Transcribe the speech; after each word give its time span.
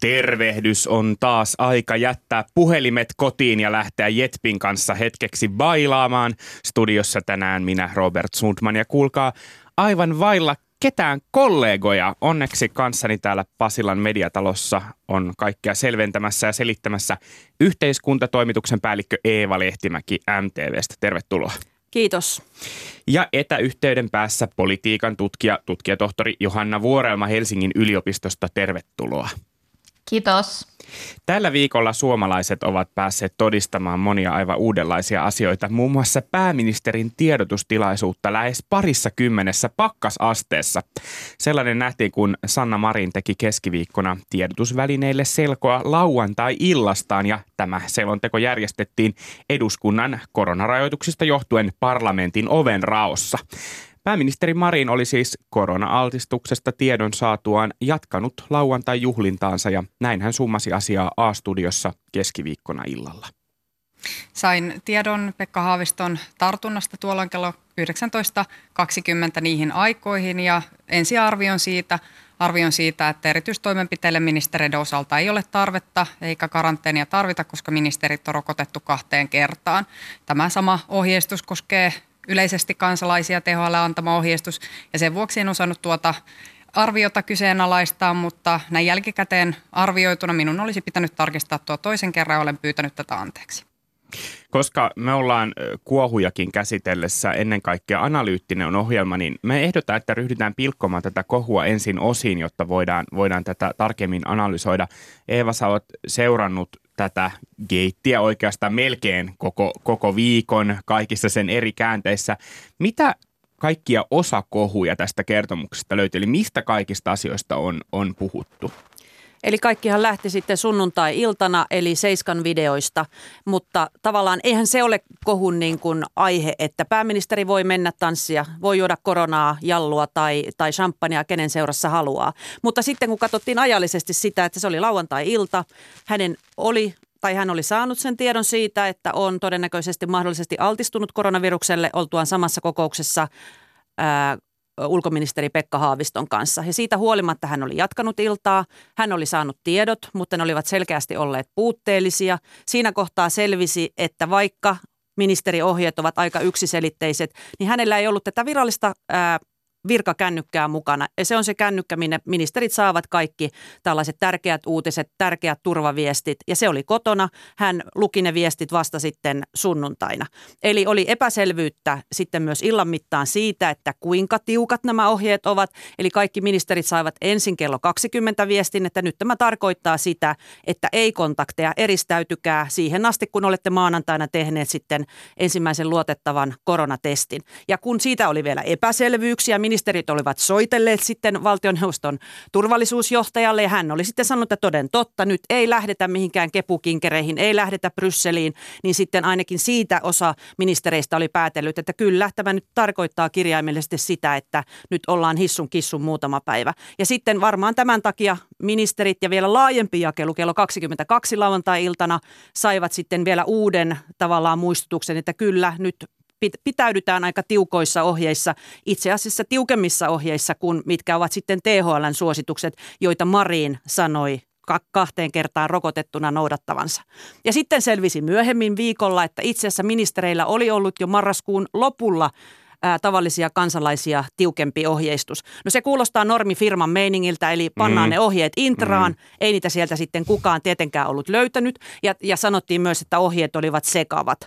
Tervehdys 0.00 0.86
on 0.86 1.16
taas 1.20 1.54
aika 1.58 1.96
jättää 1.96 2.44
puhelimet 2.54 3.08
kotiin 3.16 3.60
ja 3.60 3.72
lähteä 3.72 4.08
Jetpin 4.08 4.58
kanssa 4.58 4.94
hetkeksi 4.94 5.48
bailaamaan. 5.48 6.34
Studiossa 6.64 7.20
tänään 7.26 7.62
minä 7.62 7.90
Robert 7.94 8.34
Sundman 8.34 8.76
ja 8.76 8.84
kuulkaa 8.84 9.32
aivan 9.76 10.18
vailla 10.18 10.56
ketään 10.80 11.20
kollegoja. 11.30 12.16
Onneksi 12.20 12.68
kanssani 12.68 13.18
täällä 13.18 13.44
Pasilan 13.58 13.98
mediatalossa 13.98 14.82
on 15.08 15.32
kaikkea 15.38 15.74
selventämässä 15.74 16.46
ja 16.46 16.52
selittämässä 16.52 17.16
yhteiskuntatoimituksen 17.60 18.80
päällikkö 18.80 19.16
Eeva 19.24 19.58
Lehtimäki 19.58 20.18
MTVstä. 20.42 20.94
Tervetuloa. 21.00 21.52
Kiitos. 21.90 22.42
Ja 23.06 23.28
etäyhteyden 23.32 24.10
päässä 24.10 24.48
politiikan 24.56 25.16
tutkija, 25.16 25.58
tutkijatohtori 25.66 26.34
Johanna 26.40 26.82
Vuorelma 26.82 27.26
Helsingin 27.26 27.70
yliopistosta. 27.74 28.46
Tervetuloa. 28.54 29.28
Kiitos. 30.08 30.66
Tällä 31.26 31.52
viikolla 31.52 31.92
suomalaiset 31.92 32.62
ovat 32.62 32.94
päässeet 32.94 33.34
todistamaan 33.38 34.00
monia 34.00 34.32
aivan 34.32 34.56
uudenlaisia 34.56 35.24
asioita, 35.24 35.68
muun 35.68 35.92
muassa 35.92 36.22
pääministerin 36.22 37.12
tiedotustilaisuutta 37.16 38.32
lähes 38.32 38.64
parissa 38.70 39.10
kymmenessä 39.10 39.68
pakkasasteessa. 39.76 40.82
Sellainen 41.38 41.78
nähtiin, 41.78 42.10
kun 42.10 42.36
Sanna 42.46 42.78
Marin 42.78 43.12
teki 43.12 43.34
keskiviikkona 43.38 44.16
tiedotusvälineille 44.30 45.24
selkoa 45.24 45.80
lauantai-illastaan 45.84 47.26
ja 47.26 47.40
tämä 47.56 47.80
selonteko 47.86 48.38
järjestettiin 48.38 49.14
eduskunnan 49.50 50.20
koronarajoituksista 50.32 51.24
johtuen 51.24 51.72
parlamentin 51.80 52.48
oven 52.48 52.82
raossa. 52.82 53.38
Pääministeri 54.04 54.54
Marin 54.54 54.88
oli 54.88 55.04
siis 55.04 55.38
korona-altistuksesta 55.50 56.72
tiedon 56.72 57.12
saatuaan 57.12 57.72
jatkanut 57.80 58.34
lauantai-juhlintaansa 58.50 59.70
ja 59.70 59.84
näin 60.00 60.22
hän 60.22 60.32
summasi 60.32 60.72
asiaa 60.72 61.10
A-studiossa 61.16 61.92
keskiviikkona 62.12 62.82
illalla. 62.86 63.26
Sain 64.32 64.82
tiedon 64.84 65.34
Pekka 65.36 65.62
Haaviston 65.62 66.18
tartunnasta 66.38 66.96
tuolloin 66.96 67.30
kello 67.30 67.52
19.20 67.80 69.40
niihin 69.40 69.72
aikoihin 69.72 70.40
ja 70.40 70.62
ensiarvion 70.88 71.58
siitä, 71.58 71.98
arvion 72.38 72.72
siitä, 72.72 73.08
että 73.08 73.30
erityistoimenpiteille 73.30 74.20
ministereiden 74.20 74.80
osalta 74.80 75.18
ei 75.18 75.30
ole 75.30 75.42
tarvetta 75.50 76.06
eikä 76.20 76.48
karanteenia 76.48 77.06
tarvita, 77.06 77.44
koska 77.44 77.70
ministerit 77.70 78.28
on 78.28 78.34
rokotettu 78.34 78.80
kahteen 78.80 79.28
kertaan. 79.28 79.86
Tämä 80.26 80.48
sama 80.48 80.78
ohjeistus 80.88 81.42
koskee 81.42 81.92
yleisesti 82.28 82.74
kansalaisia 82.74 83.40
THL 83.40 83.74
antama 83.74 84.16
ohjeistus 84.16 84.60
ja 84.92 84.98
sen 84.98 85.14
vuoksi 85.14 85.40
en 85.40 85.48
osannut 85.48 85.82
tuota 85.82 86.14
arviota 86.72 87.22
kyseenalaistaa, 87.22 88.14
mutta 88.14 88.60
näin 88.70 88.86
jälkikäteen 88.86 89.56
arvioituna 89.72 90.32
minun 90.32 90.60
olisi 90.60 90.80
pitänyt 90.80 91.14
tarkistaa 91.14 91.58
tuo 91.58 91.76
toisen 91.76 92.12
kerran 92.12 92.36
ja 92.36 92.40
olen 92.40 92.58
pyytänyt 92.58 92.94
tätä 92.94 93.14
anteeksi. 93.14 93.68
Koska 94.50 94.90
me 94.96 95.12
ollaan 95.12 95.52
kuohujakin 95.84 96.52
käsitellessä 96.52 97.32
ennen 97.32 97.62
kaikkea 97.62 98.04
analyyttinen 98.04 98.76
ohjelma, 98.76 99.16
niin 99.16 99.38
me 99.42 99.64
ehdotaan, 99.64 99.96
että 99.96 100.14
ryhdytään 100.14 100.54
pilkkomaan 100.54 101.02
tätä 101.02 101.22
kohua 101.22 101.66
ensin 101.66 102.00
osiin, 102.00 102.38
jotta 102.38 102.68
voidaan, 102.68 103.06
voidaan 103.14 103.44
tätä 103.44 103.74
tarkemmin 103.76 104.22
analysoida. 104.24 104.88
Eeva, 105.28 105.52
sä 105.52 105.66
oot 105.66 105.84
seurannut 106.06 106.68
tätä 106.98 107.30
geittiä 107.68 108.20
oikeastaan 108.20 108.74
melkein 108.74 109.34
koko, 109.38 109.72
koko 109.82 110.16
viikon 110.16 110.76
kaikissa 110.84 111.28
sen 111.28 111.50
eri 111.50 111.72
käänteissä. 111.72 112.36
Mitä 112.78 113.14
kaikkia 113.56 114.04
osakohuja 114.10 114.96
tästä 114.96 115.24
kertomuksesta 115.24 115.96
löytyy? 115.96 116.18
Eli 116.18 116.26
mistä 116.26 116.62
kaikista 116.62 117.12
asioista 117.12 117.56
on, 117.56 117.80
on 117.92 118.14
puhuttu? 118.14 118.72
Eli 119.44 119.58
kaikkihan 119.58 120.02
lähti 120.02 120.30
sitten 120.30 120.56
sunnuntai-iltana, 120.56 121.66
eli 121.70 121.94
Seiskan 121.94 122.44
videoista, 122.44 123.06
mutta 123.44 123.90
tavallaan 124.02 124.40
eihän 124.44 124.66
se 124.66 124.82
ole 124.82 125.00
kohun 125.24 125.58
niin 125.58 125.78
kuin 125.78 126.04
aihe, 126.16 126.54
että 126.58 126.84
pääministeri 126.84 127.46
voi 127.46 127.64
mennä 127.64 127.92
tanssia, 127.98 128.44
voi 128.60 128.78
juoda 128.78 128.96
koronaa, 129.02 129.56
jallua 129.62 130.06
tai, 130.06 130.44
tai 130.56 130.70
champagnea, 130.70 131.24
kenen 131.24 131.50
seurassa 131.50 131.88
haluaa. 131.88 132.32
Mutta 132.62 132.82
sitten 132.82 133.08
kun 133.08 133.18
katsottiin 133.18 133.58
ajallisesti 133.58 134.12
sitä, 134.12 134.44
että 134.44 134.60
se 134.60 134.66
oli 134.66 134.80
lauantai-ilta, 134.80 135.64
hänen 136.06 136.36
oli 136.56 136.94
tai 137.20 137.34
hän 137.34 137.50
oli 137.50 137.62
saanut 137.62 137.98
sen 137.98 138.16
tiedon 138.16 138.44
siitä, 138.44 138.88
että 138.88 139.12
on 139.12 139.40
todennäköisesti 139.40 140.06
mahdollisesti 140.06 140.56
altistunut 140.58 141.12
koronavirukselle 141.12 141.90
oltuaan 141.92 142.26
samassa 142.26 142.60
kokouksessa 142.60 143.28
ää, 143.98 144.38
ulkoministeri 144.86 145.48
Pekka 145.48 145.78
Haaviston 145.78 146.28
kanssa. 146.28 146.62
Ja 146.66 146.72
siitä 146.72 146.98
huolimatta 146.98 147.46
hän 147.46 147.62
oli 147.62 147.76
jatkanut 147.76 148.20
iltaa, 148.20 148.64
hän 148.98 149.12
oli 149.12 149.26
saanut 149.26 149.58
tiedot, 149.64 149.98
mutta 150.12 150.36
ne 150.36 150.42
olivat 150.42 150.66
selkeästi 150.66 151.16
olleet 151.16 151.48
puutteellisia. 151.54 152.38
Siinä 152.66 152.92
kohtaa 152.92 153.28
selvisi, 153.28 153.92
että 153.96 154.30
vaikka 154.30 154.76
ministeriohjeet 155.16 155.98
ovat 155.98 156.18
aika 156.18 156.40
yksiselitteiset, 156.40 157.30
niin 157.58 157.68
hänellä 157.68 157.98
ei 157.98 158.08
ollut 158.08 158.24
tätä 158.24 158.44
virallista 158.44 158.92
ää, 159.08 159.38
virkakännykkää 159.88 160.68
mukana. 160.68 161.06
Ja 161.18 161.24
se 161.24 161.36
on 161.36 161.44
se 161.44 161.54
kännykkä, 161.54 161.96
minne 161.96 162.18
ministerit 162.24 162.72
saavat 162.72 163.06
kaikki 163.06 163.48
tällaiset 163.82 164.16
tärkeät 164.20 164.62
uutiset, 164.66 165.10
tärkeät 165.18 165.58
turvaviestit. 165.62 166.38
Ja 166.48 166.56
se 166.56 166.68
oli 166.68 166.82
kotona. 166.82 167.28
Hän 167.58 167.82
luki 167.94 168.22
ne 168.22 168.34
viestit 168.34 168.72
vasta 168.72 168.98
sitten 168.98 169.42
sunnuntaina. 169.54 170.26
Eli 170.62 170.86
oli 170.86 171.04
epäselvyyttä 171.08 171.98
sitten 172.12 172.42
myös 172.42 172.62
illan 172.62 172.88
mittaan 172.88 173.26
siitä, 173.26 173.70
että 173.70 173.92
kuinka 174.00 174.38
tiukat 174.38 174.84
nämä 174.84 175.08
ohjeet 175.08 175.46
ovat. 175.46 175.70
Eli 175.98 176.10
kaikki 176.10 176.40
ministerit 176.40 176.86
saivat 176.86 177.14
ensin 177.20 177.56
kello 177.56 177.78
20 177.78 178.48
viestin, 178.48 178.86
että 178.86 179.02
nyt 179.02 179.18
tämä 179.18 179.36
tarkoittaa 179.36 179.98
sitä, 179.98 180.36
että 180.66 180.88
ei 180.92 181.12
kontakteja, 181.12 181.72
eristäytykää 181.76 182.66
siihen 182.68 183.06
asti, 183.06 183.26
kun 183.26 183.44
olette 183.44 183.70
maanantaina 183.70 184.28
tehneet 184.28 184.68
sitten 184.68 185.04
ensimmäisen 185.36 185.90
luotettavan 185.90 186.54
koronatestin. 186.64 187.42
Ja 187.68 187.78
kun 187.78 188.00
siitä 188.00 188.28
oli 188.28 188.44
vielä 188.44 188.62
epäselvyyksiä, 188.62 189.58
ministerit 189.68 190.10
olivat 190.10 190.38
soitelleet 190.38 191.00
sitten 191.02 191.44
valtioneuvoston 191.44 192.18
turvallisuusjohtajalle 192.52 193.62
ja 193.62 193.68
hän 193.68 193.90
oli 193.90 194.04
sitten 194.04 194.24
sanonut, 194.24 194.52
että 194.52 194.56
toden 194.56 194.88
totta, 194.92 195.24
nyt 195.24 195.40
ei 195.50 195.70
lähdetä 195.70 196.08
mihinkään 196.08 196.50
kepukinkereihin, 196.50 197.38
ei 197.38 197.56
lähdetä 197.56 197.90
Brysseliin, 197.90 198.54
niin 198.84 198.94
sitten 198.94 199.24
ainakin 199.24 199.58
siitä 199.58 200.00
osa 200.02 200.34
ministereistä 200.58 201.16
oli 201.16 201.28
päätellyt, 201.28 201.78
että 201.78 201.92
kyllä 201.92 202.30
tämä 202.36 202.52
nyt 202.52 202.66
tarkoittaa 202.74 203.30
kirjaimellisesti 203.30 203.98
sitä, 203.98 204.36
että 204.36 204.64
nyt 204.90 205.02
ollaan 205.06 205.36
hissun 205.36 205.70
kissun 205.70 206.02
muutama 206.02 206.40
päivä. 206.40 206.72
Ja 206.98 207.06
sitten 207.06 207.40
varmaan 207.40 207.74
tämän 207.74 208.02
takia 208.02 208.36
ministerit 208.62 209.18
ja 209.22 209.30
vielä 209.30 209.52
laajempi 209.52 210.00
jakelu 210.00 210.34
kello 210.34 210.54
22 210.54 211.36
lauantai-iltana 211.36 212.20
saivat 212.56 212.92
sitten 212.92 213.24
vielä 213.24 213.44
uuden 213.44 213.98
tavallaan 214.18 214.58
muistutuksen, 214.58 215.16
että 215.16 215.34
kyllä 215.34 215.72
nyt 215.78 215.96
pitäydytään 216.64 217.24
aika 217.24 217.42
tiukoissa 217.48 218.02
ohjeissa, 218.02 218.54
itse 218.86 219.12
asiassa 219.12 219.44
tiukemmissa 219.48 220.08
ohjeissa 220.08 220.54
kuin 220.54 220.82
mitkä 220.86 221.16
ovat 221.16 221.32
sitten 221.32 221.58
THLn 221.62 222.14
suositukset, 222.14 222.74
joita 223.00 223.24
Marin 223.24 223.78
sanoi 223.86 224.40
kahteen 224.90 225.32
kertaan 225.32 225.70
rokotettuna 225.70 226.30
noudattavansa. 226.30 227.02
Ja 227.44 227.52
sitten 227.52 227.82
selvisi 227.82 228.20
myöhemmin 228.20 228.76
viikolla, 228.76 229.24
että 229.24 229.42
itse 229.44 229.66
asiassa 229.66 229.82
ministereillä 229.82 230.46
oli 230.46 230.70
ollut 230.70 230.94
jo 231.00 231.06
marraskuun 231.06 231.66
lopulla 231.74 232.30
ää, 232.82 232.98
tavallisia 232.98 233.50
kansalaisia 233.54 234.24
tiukempi 234.36 234.86
ohjeistus. 234.86 235.42
No 235.64 235.70
se 235.70 235.82
kuulostaa 235.82 236.24
normifirman 236.24 236.90
meiningiltä, 236.90 237.52
eli 237.52 237.70
pannaan 237.70 238.08
mm. 238.08 238.10
ne 238.10 238.20
ohjeet 238.20 238.52
intraan, 238.56 239.12
mm. 239.12 239.18
ei 239.40 239.52
niitä 239.52 239.68
sieltä 239.68 239.96
sitten 239.96 240.24
kukaan 240.24 240.62
tietenkään 240.62 241.08
ollut 241.08 241.28
löytänyt, 241.28 241.78
ja, 242.02 242.14
ja 242.22 242.36
sanottiin 242.36 242.80
myös, 242.80 243.02
että 243.02 243.18
ohjeet 243.18 243.56
olivat 243.56 243.84
sekavat. 243.84 244.38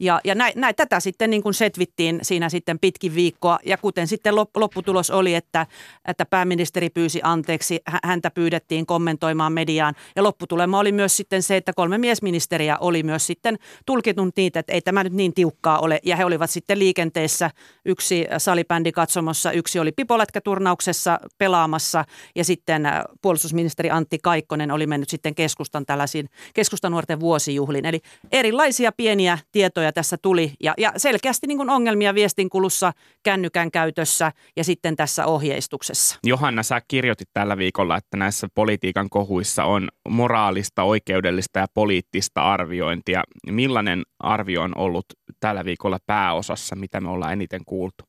Ja, 0.00 0.20
ja 0.24 0.34
näin, 0.34 0.52
näin, 0.56 0.74
tätä 0.74 1.00
sitten 1.00 1.30
niin 1.30 1.42
kuin 1.42 1.54
setvittiin 1.54 2.18
siinä 2.22 2.48
sitten 2.48 2.78
pitkin 2.78 3.14
viikkoa. 3.14 3.58
Ja 3.64 3.76
kuten 3.76 4.06
sitten 4.06 4.34
lopputulos 4.36 5.10
oli, 5.10 5.34
että, 5.34 5.66
että 6.08 6.26
pääministeri 6.26 6.90
pyysi 6.90 7.20
anteeksi, 7.22 7.80
häntä 8.04 8.30
pyydettiin 8.30 8.86
kommentoimaan 8.86 9.52
mediaan. 9.52 9.94
Ja 10.16 10.22
lopputulema 10.22 10.78
oli 10.78 10.92
myös 10.92 11.16
sitten 11.16 11.42
se, 11.42 11.56
että 11.56 11.72
kolme 11.72 11.98
miesministeriä 11.98 12.78
oli 12.78 13.02
myös 13.02 13.26
sitten 13.26 13.58
tulkitun 13.86 14.32
niitä, 14.36 14.60
että 14.60 14.72
ei 14.72 14.80
tämä 14.80 15.04
nyt 15.04 15.12
niin 15.12 15.34
tiukkaa 15.34 15.78
ole. 15.78 16.00
Ja 16.02 16.16
he 16.16 16.24
olivat 16.24 16.50
sitten 16.50 16.78
liikenteessä, 16.78 17.50
yksi 17.84 18.26
salibändi 18.38 18.92
katsomossa, 18.92 19.52
yksi 19.52 19.78
oli 19.78 19.92
pipolätkäturnauksessa 19.92 21.20
pelaamassa 21.38 22.04
ja 22.34 22.44
sitten 22.44 22.86
äh, 22.86 23.02
puolustusministeri 23.22 23.90
Antti 23.90 24.18
Kaikkonen 24.22 24.70
oli 24.70 24.86
mennyt 24.86 25.08
sitten 25.08 25.34
keskustan 25.34 25.86
tällaisiin 25.86 26.28
keskustanuorten 26.54 27.20
vuosijuhliin. 27.20 27.84
Eli 27.84 28.00
erilaisia 28.32 28.92
pieniä 28.92 29.38
tietoja 29.52 29.87
havaintoja 29.88 29.92
tässä 29.92 30.16
tuli 30.22 30.52
ja, 30.60 30.74
ja 30.78 30.92
selkeästi 30.96 31.46
niin 31.46 31.58
kuin 31.58 31.70
ongelmia 31.70 32.14
viestinkulussa, 32.14 32.92
kännykän 33.22 33.70
käytössä 33.70 34.32
ja 34.56 34.64
sitten 34.64 34.96
tässä 34.96 35.26
ohjeistuksessa. 35.26 36.18
Johanna, 36.24 36.62
sä 36.62 36.80
kirjoitit 36.88 37.28
tällä 37.32 37.56
viikolla, 37.56 37.96
että 37.96 38.16
näissä 38.16 38.48
politiikan 38.54 39.08
kohuissa 39.10 39.64
on 39.64 39.88
moraalista, 40.08 40.82
oikeudellista 40.82 41.58
ja 41.58 41.66
poliittista 41.74 42.42
arviointia. 42.42 43.24
Millainen 43.50 44.02
arvio 44.20 44.62
on 44.62 44.72
ollut 44.76 45.06
tällä 45.40 45.64
viikolla 45.64 45.98
pääosassa, 46.06 46.76
mitä 46.76 47.00
me 47.00 47.10
ollaan 47.10 47.32
eniten 47.32 47.64
kuultu? 47.66 48.04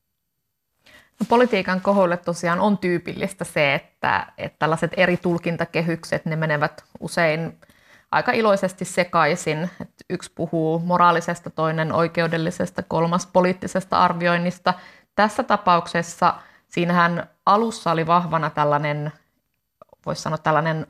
No, 1.20 1.26
politiikan 1.30 1.82
kohoille 1.82 2.18
tosiaan 2.18 2.60
on 2.60 2.78
tyypillistä 2.78 3.44
se, 3.44 3.74
että, 3.74 4.34
että 4.38 4.60
tällaiset 4.60 4.92
eri 4.98 5.18
tulkintakehykset, 5.18 6.26
ne 6.26 6.36
menevät 6.36 6.84
usein 7.00 7.54
aika 8.12 8.32
iloisesti 8.32 8.86
sekaisin. 8.86 9.70
Että 9.82 10.06
yksi 10.10 10.32
puhuu 10.36 10.80
moraalisesta, 10.80 11.50
toinen 11.50 11.94
oikeudellisesta, 11.94 12.84
kolmas 12.84 13.28
poliittisesta 13.28 13.98
arvioinnista. 13.98 14.74
Tässä 15.16 15.44
tapauksessa 15.44 16.34
siinähän 16.68 17.30
alussa 17.46 17.92
oli 17.92 18.08
vahvana 18.08 18.50
tällainen, 18.50 19.12
voisi 20.06 20.22
sanoa 20.22 20.38
tällainen 20.38 20.88